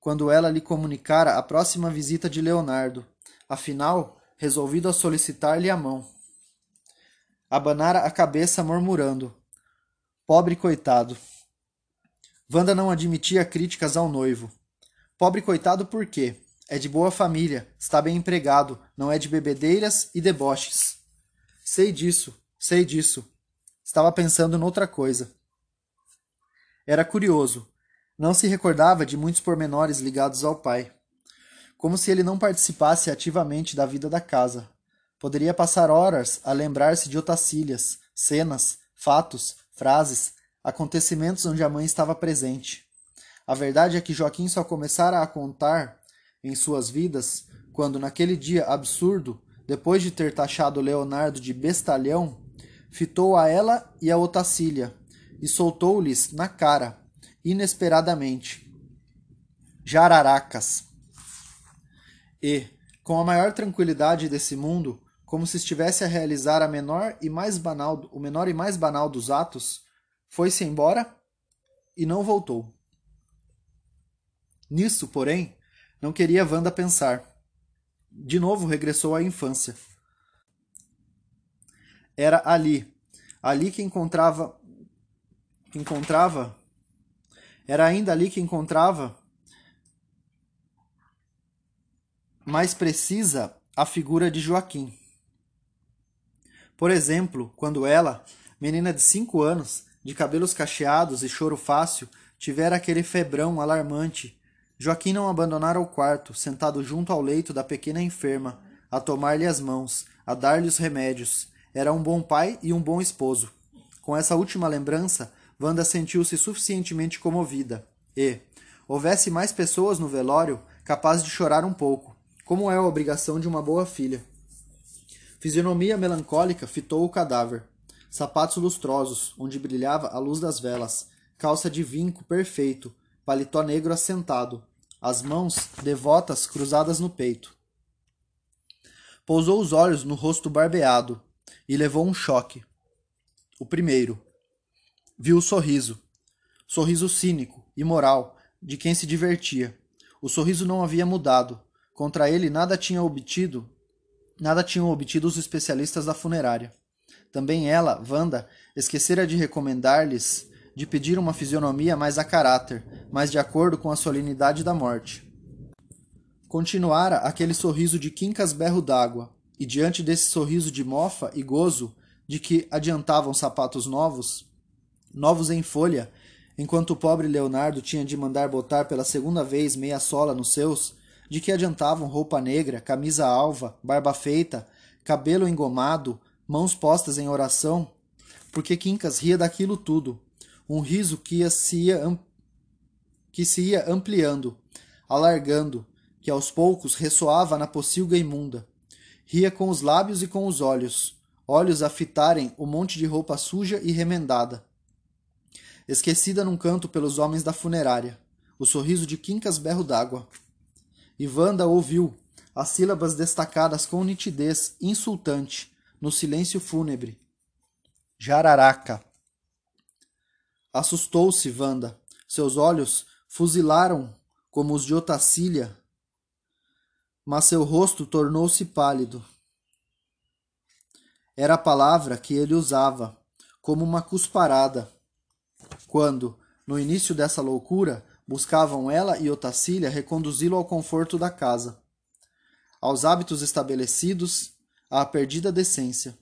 [0.00, 3.06] quando ela lhe comunicara a próxima visita de Leonardo,
[3.48, 6.04] afinal, resolvido a solicitar-lhe a mão
[7.50, 9.34] abanara a cabeça murmurando.
[10.24, 11.16] Pobre coitado.
[12.52, 14.50] Wanda não admitia críticas ao noivo.
[15.18, 16.36] Pobre coitado por quê?
[16.68, 20.98] É de boa família, está bem empregado, não é de bebedeiras e deboches.
[21.64, 23.28] Sei disso, sei disso.
[23.84, 25.32] Estava pensando noutra coisa.
[26.86, 27.68] Era curioso.
[28.16, 30.92] Não se recordava de muitos pormenores ligados ao pai.
[31.76, 34.68] Como se ele não participasse ativamente da vida da casa,
[35.20, 40.32] Poderia passar horas a lembrar-se de Otacílias, cenas, fatos, frases,
[40.64, 42.86] acontecimentos onde a mãe estava presente.
[43.46, 46.00] A verdade é que Joaquim só começara a contar
[46.42, 52.40] em suas vidas quando, naquele dia absurdo, depois de ter taxado Leonardo de bestalhão,
[52.90, 54.94] fitou a ela e a Otacília
[55.38, 56.98] e soltou-lhes na cara,
[57.44, 58.66] inesperadamente.
[59.84, 60.84] Jararacas.
[62.42, 62.66] E,
[63.04, 64.98] com a maior tranquilidade desse mundo,
[65.30, 69.08] como se estivesse a realizar a menor e mais banal, o menor e mais banal
[69.08, 69.84] dos atos,
[70.28, 71.16] foi-se embora
[71.96, 72.74] e não voltou.
[74.68, 75.56] Nisso, porém,
[76.02, 77.32] não queria Wanda pensar.
[78.10, 79.76] De novo regressou à infância.
[82.16, 82.92] Era ali,
[83.40, 84.60] ali que encontrava
[85.70, 86.58] que encontrava
[87.68, 89.16] era ainda ali que encontrava
[92.44, 94.99] mais precisa a figura de Joaquim.
[96.80, 98.24] Por exemplo, quando ela,
[98.58, 102.08] menina de cinco anos, de cabelos cacheados e choro fácil,
[102.38, 104.34] tivera aquele febrão alarmante,
[104.78, 108.58] Joaquim não abandonara o quarto, sentado junto ao leito da pequena enferma,
[108.90, 111.48] a tomar-lhe as mãos, a dar-lhe os remédios.
[111.74, 113.50] Era um bom pai e um bom esposo.
[114.00, 118.38] Com essa última lembrança, Wanda sentiu-se suficientemente comovida e,
[118.88, 123.46] houvesse mais pessoas no velório, capaz de chorar um pouco, como é a obrigação de
[123.46, 124.24] uma boa filha.
[125.40, 127.64] Fisionomia melancólica fitou o cadáver.
[128.10, 134.62] Sapatos lustrosos, onde brilhava a luz das velas, calça de vinco perfeito, paletó negro assentado,
[135.00, 137.56] as mãos devotas cruzadas no peito.
[139.24, 141.22] Pousou os olhos no rosto barbeado
[141.66, 142.62] e levou um choque.
[143.58, 144.20] O primeiro.
[145.18, 145.98] Viu o sorriso.
[146.66, 149.78] Sorriso cínico, imoral, de quem se divertia.
[150.20, 151.58] O sorriso não havia mudado.
[151.94, 153.66] Contra ele nada tinha obtido,
[154.40, 156.72] nada tinham obtido os especialistas da funerária.
[157.30, 163.38] Também ela, Wanda, esquecera de recomendar-lhes de pedir uma fisionomia mais a caráter, mais de
[163.38, 165.28] acordo com a solenidade da morte.
[166.48, 171.94] Continuara aquele sorriso de quincas berro d'água, e diante desse sorriso de mofa e gozo
[172.26, 174.46] de que adiantavam sapatos novos,
[175.12, 176.10] novos em folha,
[176.56, 180.94] enquanto o pobre Leonardo tinha de mandar botar pela segunda vez meia sola nos seus,
[181.30, 184.66] de que adiantavam roupa negra, camisa alva, barba feita,
[185.04, 187.88] cabelo engomado, mãos postas em oração,
[188.50, 190.20] porque Quincas ria daquilo tudo,
[190.68, 192.18] um riso que, ia, se ia,
[193.30, 194.58] que se ia ampliando,
[195.08, 195.86] alargando,
[196.20, 198.66] que aos poucos ressoava na pocilga imunda.
[199.24, 201.16] Ria com os lábios e com os olhos,
[201.46, 204.64] olhos a fitarem o monte de roupa suja e remendada.
[205.86, 208.18] Esquecida num canto pelos homens da funerária,
[208.58, 210.28] o sorriso de Quincas berro d'água.
[211.22, 212.18] Ivanda ouviu
[212.54, 217.20] as sílabas destacadas com nitidez insultante no silêncio fúnebre.
[218.18, 219.04] Jararaca.
[220.72, 222.00] Assustou-se Wanda.
[222.26, 224.16] Seus olhos fuzilaram
[224.50, 225.76] como os de Otacília,
[227.22, 229.22] mas seu rosto tornou-se pálido.
[231.36, 233.14] Era a palavra que ele usava,
[233.60, 234.90] como uma cusparada,
[235.86, 241.82] quando, no início dessa loucura, buscavam ela e Otacília reconduzi-lo ao conforto da casa,
[242.80, 244.52] aos hábitos estabelecidos,
[244.88, 246.16] à perdida decência.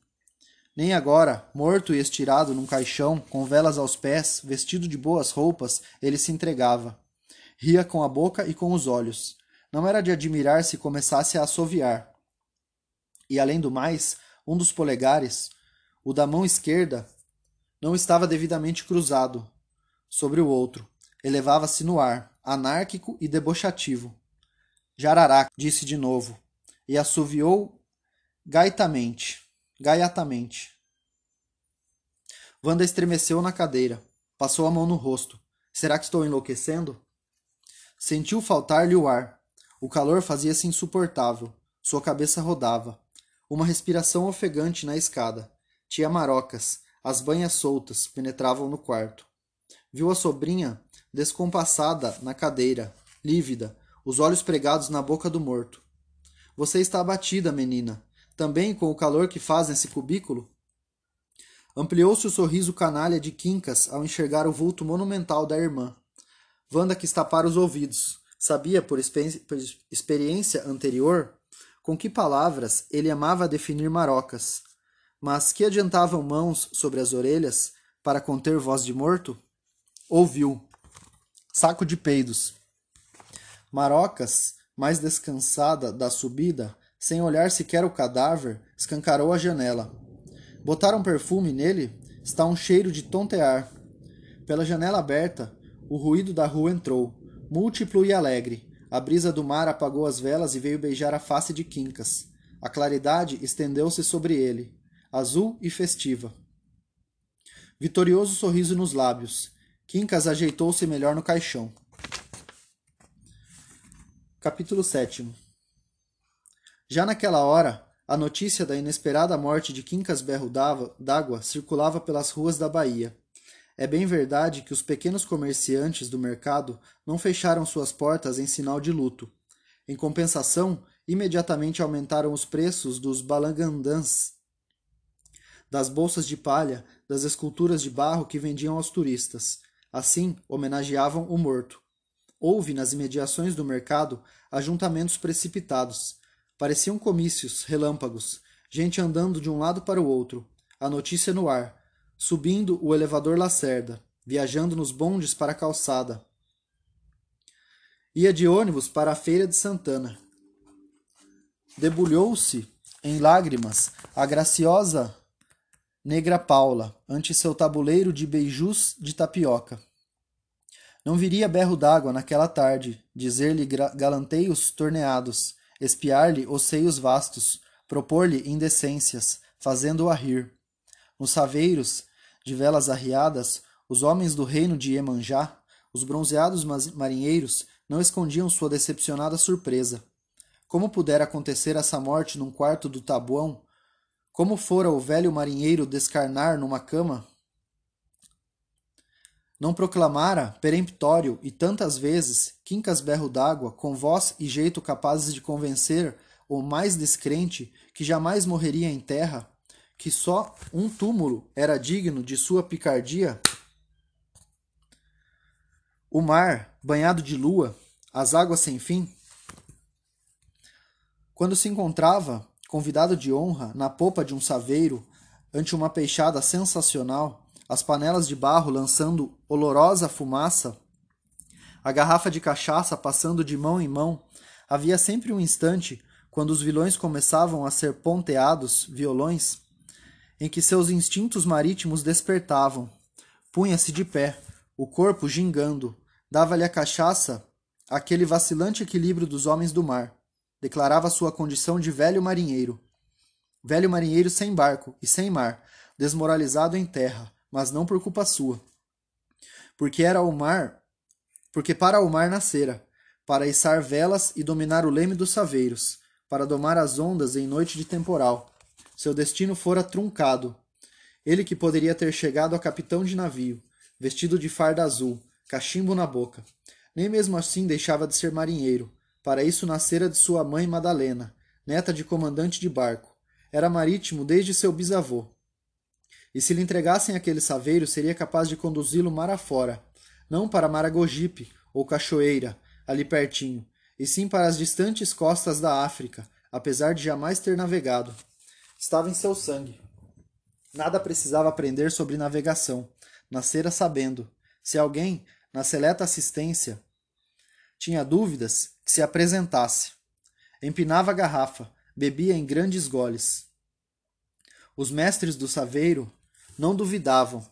[0.75, 5.83] Nem agora, morto e estirado num caixão, com velas aos pés, vestido de boas roupas,
[6.01, 6.99] ele se entregava.
[7.59, 9.37] Ria com a boca e com os olhos.
[9.71, 12.11] Não era de admirar se começasse a assoviar.
[13.29, 15.51] E além do mais, um dos polegares,
[16.03, 17.07] o da mão esquerda,
[17.83, 19.47] não estava devidamente cruzado
[20.09, 20.89] sobre o outro.
[21.23, 24.15] Elevava-se no ar, anárquico e debochativo.
[24.97, 26.39] Jararaca, disse de novo,
[26.87, 27.81] e assoviou
[28.47, 29.49] gaitamente
[29.81, 30.77] gaiatamente.
[32.65, 34.03] Wanda estremeceu na cadeira.
[34.37, 35.39] Passou a mão no rosto.
[35.73, 37.01] Será que estou enlouquecendo?
[37.97, 39.41] Sentiu faltar-lhe o ar.
[39.81, 41.53] O calor fazia-se insuportável.
[41.81, 43.01] Sua cabeça rodava.
[43.49, 45.51] Uma respiração ofegante na escada.
[45.89, 49.27] Tia Marocas, as banhas soltas, penetravam no quarto.
[49.93, 50.83] Viu a sobrinha
[51.19, 52.95] descompassada na cadeira,
[53.25, 55.83] lívida, os olhos pregados na boca do morto.
[56.57, 58.01] Você está abatida, menina,
[58.37, 60.49] também com o calor que faz nesse cubículo?
[61.77, 65.97] Ampliou-se o sorriso canalha de Quincas ao enxergar o vulto monumental da irmã.
[66.73, 68.21] Wanda quis tapar os ouvidos.
[68.39, 69.01] Sabia, por,
[69.49, 69.59] por
[69.91, 71.35] experiência anterior,
[71.83, 74.63] com que palavras ele amava definir marocas.
[75.21, 77.73] Mas que adiantavam mãos sobre as orelhas
[78.05, 79.37] para conter voz de morto?
[80.09, 80.68] Ouviu.
[81.59, 82.55] Saco de peidos.
[83.73, 89.93] Marocas, mais descansada da subida, sem olhar sequer o cadáver, escancarou a janela.
[90.65, 91.93] Botaram perfume nele?
[92.23, 93.73] Está um cheiro de tontear.
[94.47, 95.53] Pela janela aberta,
[95.91, 97.13] o ruído da rua entrou,
[97.51, 98.65] múltiplo e alegre.
[98.89, 102.29] A brisa do mar apagou as velas e veio beijar a face de Quincas.
[102.63, 104.73] A claridade estendeu-se sobre ele,
[105.11, 106.33] azul e festiva.
[107.81, 109.58] Vitorioso sorriso nos lábios.
[109.89, 111.73] Quincas ajeitou-se melhor no caixão.
[114.39, 115.27] Capítulo 7
[116.91, 120.51] já naquela hora, a notícia da inesperada morte de Quincas Berro
[120.99, 123.15] d'Água circulava pelas ruas da Bahia.
[123.77, 128.81] É bem verdade que os pequenos comerciantes do mercado não fecharam suas portas em sinal
[128.81, 129.31] de luto.
[129.87, 134.33] Em compensação, imediatamente aumentaram os preços dos balangandãs,
[135.71, 139.61] das bolsas de palha, das esculturas de barro que vendiam aos turistas.
[139.93, 141.81] Assim, homenageavam o morto.
[142.39, 146.19] Houve, nas imediações do mercado, ajuntamentos precipitados
[146.59, 150.45] Pareciam comícios, relâmpagos, gente andando de um lado para o outro,
[150.81, 151.81] a notícia no ar,
[152.17, 156.27] subindo o elevador Lacerda, viajando nos bondes para a calçada.
[158.13, 160.19] Ia de ônibus para a feira de Santana.
[161.77, 162.67] Debulhou-se
[163.05, 165.17] em lágrimas a graciosa
[166.09, 169.79] negra Paula, ante seu tabuleiro de beijus de tapioca.
[171.05, 179.41] Não viria berro d'água naquela tarde, dizer-lhe galanteios torneados, espiar-lhe os seios vastos, propor-lhe indecências,
[179.59, 180.51] fazendo-a rir.
[181.21, 182.05] Nos saveiros,
[182.43, 185.61] de velas arriadas, os homens do reino de Iemanjá,
[185.93, 190.03] os bronzeados marinheiros, não escondiam sua decepcionada surpresa.
[190.67, 193.61] Como pudera acontecer essa morte num quarto do tabuão?
[194.39, 197.27] Como fora o velho marinheiro descarnar numa cama?
[199.59, 205.41] Não proclamara, peremptório e tantas vezes, quincas berro d'água, com voz e jeito capazes de
[205.41, 206.17] convencer
[206.49, 209.51] o mais descrente que jamais morreria em terra,
[209.97, 213.41] que só um túmulo era digno de sua picardia?
[216.09, 217.77] O mar, banhado de lua,
[218.13, 219.13] as águas sem fim?
[221.35, 225.03] Quando se encontrava, convidado de honra, na popa de um saveiro,
[225.55, 230.77] ante uma peixada sensacional, as panelas de barro lançando olorosa fumaça,
[231.83, 234.23] a garrafa de cachaça passando de mão em mão,
[234.69, 239.63] havia sempre um instante, quando os vilões começavam a ser ponteados, violões,
[240.39, 242.91] em que seus instintos marítimos despertavam.
[243.51, 244.39] Punha-se de pé,
[244.77, 245.97] o corpo gingando,
[246.31, 247.49] dava-lhe a cachaça
[247.89, 250.18] aquele vacilante equilíbrio dos homens do mar.
[250.61, 252.81] Declarava sua condição de velho marinheiro.
[253.63, 255.65] Velho marinheiro sem barco e sem mar,
[255.97, 258.61] desmoralizado em terra, mas não por culpa sua.
[259.77, 260.83] Porque era o mar,
[261.53, 262.85] porque para o mar nascera,
[263.27, 265.99] para içar velas e dominar o leme dos saveiros,
[266.29, 268.55] para domar as ondas em noite de temporal.
[268.97, 270.57] Seu destino fora truncado.
[271.25, 273.63] Ele que poderia ter chegado a capitão de navio,
[273.99, 276.45] vestido de farda azul, cachimbo na boca.
[276.95, 278.91] Nem mesmo assim deixava de ser marinheiro.
[279.29, 281.35] Para isso nascera de sua mãe Madalena,
[281.67, 283.15] neta de comandante de barco.
[283.53, 285.29] Era marítimo desde seu bisavô
[286.35, 289.85] e se lhe entregassem aquele saveiro, seria capaz de conduzi-lo mar afora,
[290.31, 292.57] não para Maragogipe ou Cachoeira,
[292.87, 293.67] ali pertinho,
[293.99, 298.15] e sim para as distantes costas da África, apesar de jamais ter navegado.
[298.79, 299.79] Estava em seu sangue.
[300.73, 302.89] Nada precisava aprender sobre navegação.
[303.31, 304.27] Nascera sabendo.
[304.63, 306.83] Se alguém, na seleta assistência,
[307.79, 309.93] tinha dúvidas, que se apresentasse.
[310.63, 313.47] Empinava a garrafa, bebia em grandes goles.
[314.77, 316.13] Os mestres do saveiro
[316.59, 317.47] não duvidavam.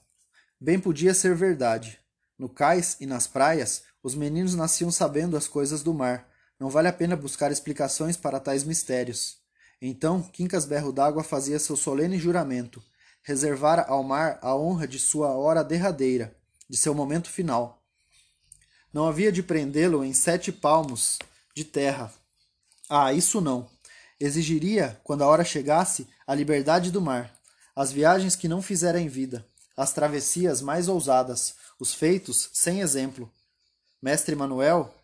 [0.60, 2.00] Bem podia ser verdade.
[2.38, 6.28] No cais e nas praias, os meninos nasciam sabendo as coisas do mar.
[6.58, 9.38] Não vale a pena buscar explicações para tais mistérios.
[9.80, 12.82] Então, Quincas Berro d'Água fazia seu solene juramento.
[13.22, 16.36] Reservara ao mar a honra de sua hora derradeira,
[16.68, 17.75] de seu momento final.
[18.96, 21.18] Não havia de prendê-lo em sete palmos
[21.54, 22.10] de terra.
[22.88, 23.68] Ah, isso não.
[24.18, 27.30] Exigiria, quando a hora chegasse, a liberdade do mar
[27.76, 33.30] as viagens que não fizera em vida, as travessias mais ousadas, os feitos sem exemplo.
[34.00, 34.94] Mestre Manuel,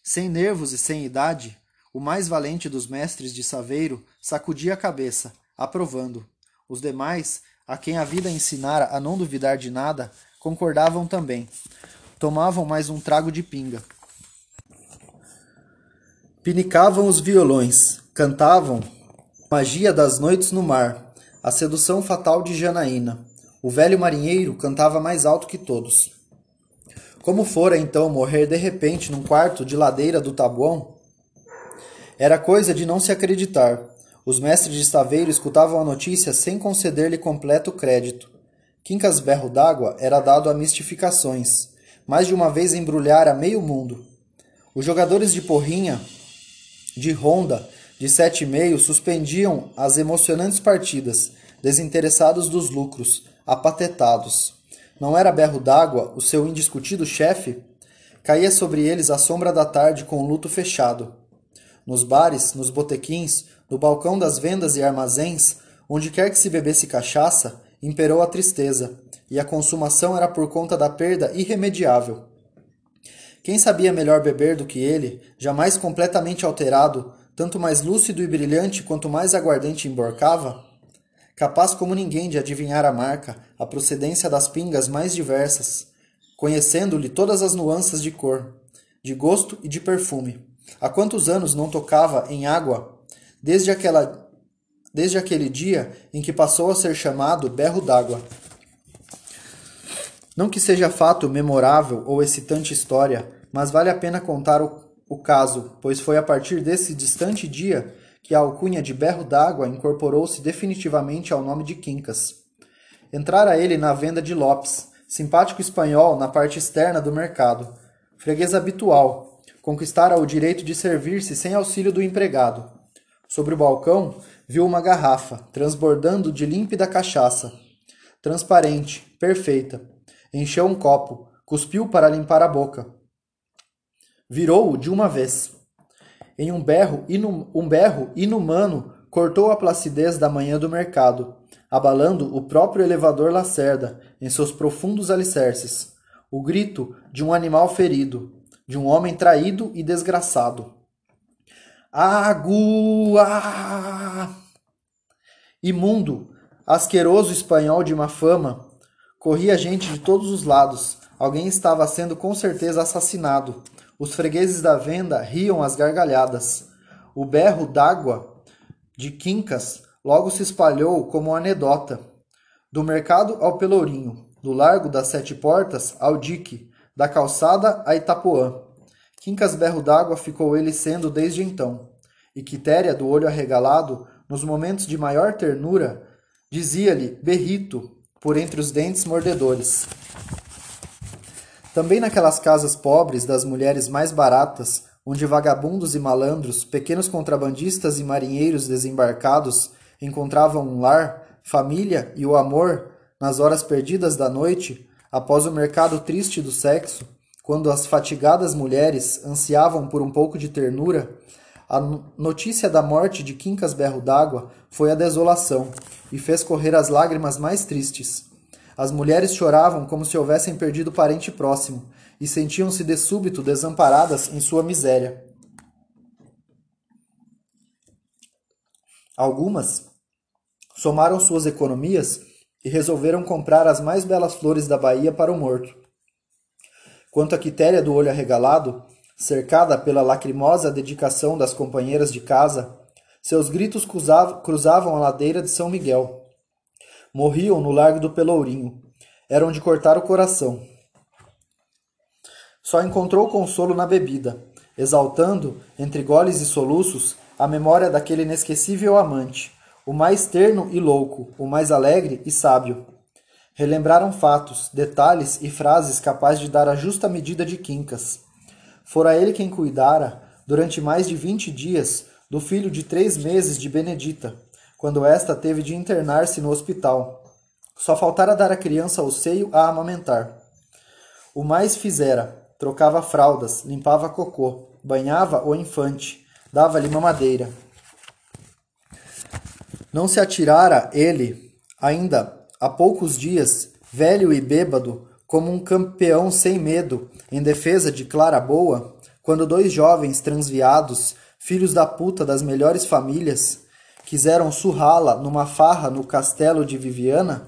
[0.00, 1.58] sem nervos e sem idade,
[1.92, 6.24] o mais valente dos mestres de Saveiro, sacudia a cabeça, aprovando.
[6.68, 11.48] Os demais, a quem a vida ensinara a não duvidar de nada, concordavam também.
[12.20, 13.82] Tomavam mais um trago de pinga.
[16.42, 18.80] Pinicavam os violões, cantavam
[19.50, 23.24] magia das noites no mar, a sedução fatal de Janaína.
[23.62, 26.12] O velho marinheiro cantava mais alto que todos.
[27.22, 30.96] Como fora então morrer de repente num quarto de ladeira do Tabuão?
[32.18, 33.80] Era coisa de não se acreditar.
[34.26, 38.30] Os mestres de estaveiro escutavam a notícia sem conceder-lhe completo crédito.
[38.84, 41.69] Quincas Berro d'Água era dado a mistificações.
[42.10, 44.04] Mais de uma vez embrulhara meio mundo.
[44.74, 46.00] Os jogadores de porrinha,
[46.96, 47.68] de ronda,
[48.00, 51.30] de sete e meio suspendiam as emocionantes partidas,
[51.62, 54.54] desinteressados dos lucros, apatetados.
[55.00, 57.62] Não era berro d'água o seu indiscutido chefe?
[58.24, 61.14] Caía sobre eles a sombra da tarde com o luto fechado.
[61.86, 65.58] Nos bares, nos botequins, no balcão das vendas e armazéns,
[65.88, 68.98] onde quer que se bebesse cachaça, imperou a tristeza,
[69.30, 72.24] e a consumação era por conta da perda irremediável.
[73.42, 78.82] Quem sabia melhor beber do que ele, jamais completamente alterado, tanto mais lúcido e brilhante
[78.82, 80.64] quanto mais aguardente emborcava?
[81.34, 85.86] Capaz como ninguém de adivinhar a marca, a procedência das pingas mais diversas,
[86.36, 88.54] conhecendo-lhe todas as nuances de cor,
[89.02, 90.44] de gosto e de perfume.
[90.78, 93.00] Há quantos anos não tocava em água,
[93.42, 94.28] desde, aquela,
[94.92, 98.20] desde aquele dia em que passou a ser chamado berro d'água?
[100.36, 105.18] Não que seja fato memorável ou excitante história, mas vale a pena contar o o
[105.18, 110.40] caso, pois foi a partir desse distante dia que a alcunha de berro d'água incorporou-se
[110.40, 112.36] definitivamente ao nome de Quincas.
[113.12, 117.74] entrara ele na venda de Lopes, simpático espanhol na parte externa do mercado.
[118.16, 122.70] Freguês habitual, conquistara o direito de servir-se sem auxílio do empregado.
[123.26, 124.14] Sobre o balcão,
[124.46, 127.52] viu uma garrafa, transbordando de límpida cachaça.
[128.22, 129.80] Transparente, perfeita.
[130.32, 132.94] Encheu um copo, cuspiu para limpar a boca.
[134.28, 135.56] Virou-o de uma vez.
[136.38, 141.34] Em um berro, inum, um berro inumano, cortou a placidez da manhã do mercado,
[141.68, 145.94] abalando o próprio elevador Lacerda em seus profundos alicerces.
[146.30, 148.32] O grito de um animal ferido,
[148.68, 150.72] de um homem traído e desgraçado.
[151.90, 153.26] Agua!
[155.60, 156.30] Imundo,
[156.64, 158.69] asqueroso espanhol de má fama,
[159.20, 160.96] corria gente de todos os lados.
[161.18, 163.62] Alguém estava sendo com certeza assassinado.
[163.98, 166.70] Os fregueses da venda riam às gargalhadas.
[167.14, 168.42] O berro d'água
[168.96, 172.00] de Quincas logo se espalhou como anedota.
[172.72, 178.62] Do mercado ao Pelourinho, do largo das Sete Portas ao dique, da calçada a Itapuã.
[179.20, 181.90] Quincas berro d'água ficou ele sendo desde então.
[182.34, 186.08] E Quitéria, do olho arregalado, nos momentos de maior ternura,
[186.50, 189.86] dizia-lhe berrito por entre os dentes mordedores.
[191.74, 198.04] Também naquelas casas pobres das mulheres mais baratas, onde vagabundos e malandros, pequenos contrabandistas e
[198.04, 202.90] marinheiros desembarcados encontravam um lar, família e o amor
[203.20, 207.04] nas horas perdidas da noite, após o mercado triste do sexo,
[207.42, 211.10] quando as fatigadas mulheres ansiavam por um pouco de ternura,
[211.70, 211.78] a
[212.18, 215.70] notícia da morte de Quincas Berro d'Água foi a desolação
[216.10, 218.24] e fez correr as lágrimas mais tristes.
[218.76, 221.88] As mulheres choravam como se houvessem perdido parente próximo
[222.20, 225.24] e sentiam-se de súbito desamparadas em sua miséria.
[229.16, 229.86] Algumas
[230.74, 232.20] somaram suas economias
[232.64, 235.72] e resolveram comprar as mais belas flores da Bahia para o morto.
[237.12, 238.89] Quanto a Quitéria do olho arregalado,
[239.20, 242.74] cercada pela lacrimosa dedicação das companheiras de casa,
[243.20, 246.24] seus gritos cruzavam a ladeira de São Miguel.
[247.12, 248.80] Morriam no largo do Pelourinho.
[249.28, 250.62] Eram de cortar o coração.
[252.62, 254.42] Só encontrou consolo na bebida,
[254.76, 259.52] exaltando, entre goles e soluços, a memória daquele inesquecível amante,
[259.84, 262.86] o mais terno e louco, o mais alegre e sábio.
[263.54, 268.29] Relembraram fatos, detalhes e frases capazes de dar a justa medida de Quincas.
[268.90, 273.68] Fora ele quem cuidara, durante mais de vinte dias, do filho de três meses de
[273.68, 274.34] Benedita,
[274.76, 277.22] quando esta teve de internar-se no hospital.
[277.78, 280.36] Só faltara dar a criança ao seio a amamentar.
[281.32, 287.48] O mais fizera, trocava fraldas, limpava cocô, banhava o infante, dava-lhe mamadeira.
[289.92, 296.58] Não se atirara ele, ainda há poucos dias, velho e bêbado, como um campeão sem
[296.58, 302.84] medo, em defesa de Clara Boa, quando dois jovens transviados, filhos da puta das melhores
[302.84, 303.60] famílias,
[304.04, 307.46] quiseram surrá-la numa farra no castelo de Viviana?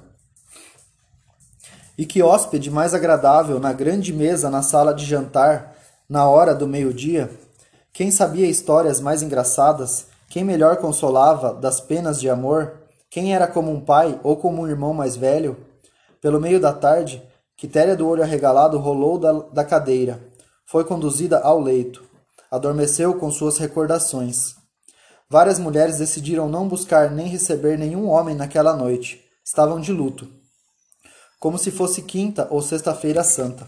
[1.98, 5.74] E que hóspede mais agradável na grande mesa na sala de jantar,
[6.08, 7.30] na hora do meio-dia?
[7.92, 10.06] Quem sabia histórias mais engraçadas?
[10.28, 12.74] Quem melhor consolava das penas de amor?
[13.10, 15.58] Quem era como um pai ou como um irmão mais velho?
[16.20, 17.22] Pelo meio da tarde,
[17.56, 20.20] Quitéria do olho arregalado rolou da, da cadeira.
[20.66, 22.02] Foi conduzida ao leito.
[22.50, 24.54] Adormeceu com suas recordações.
[25.28, 29.22] Várias mulheres decidiram não buscar nem receber nenhum homem naquela noite.
[29.44, 30.28] Estavam de luto.
[31.40, 33.66] Como se fosse quinta ou sexta-feira santa.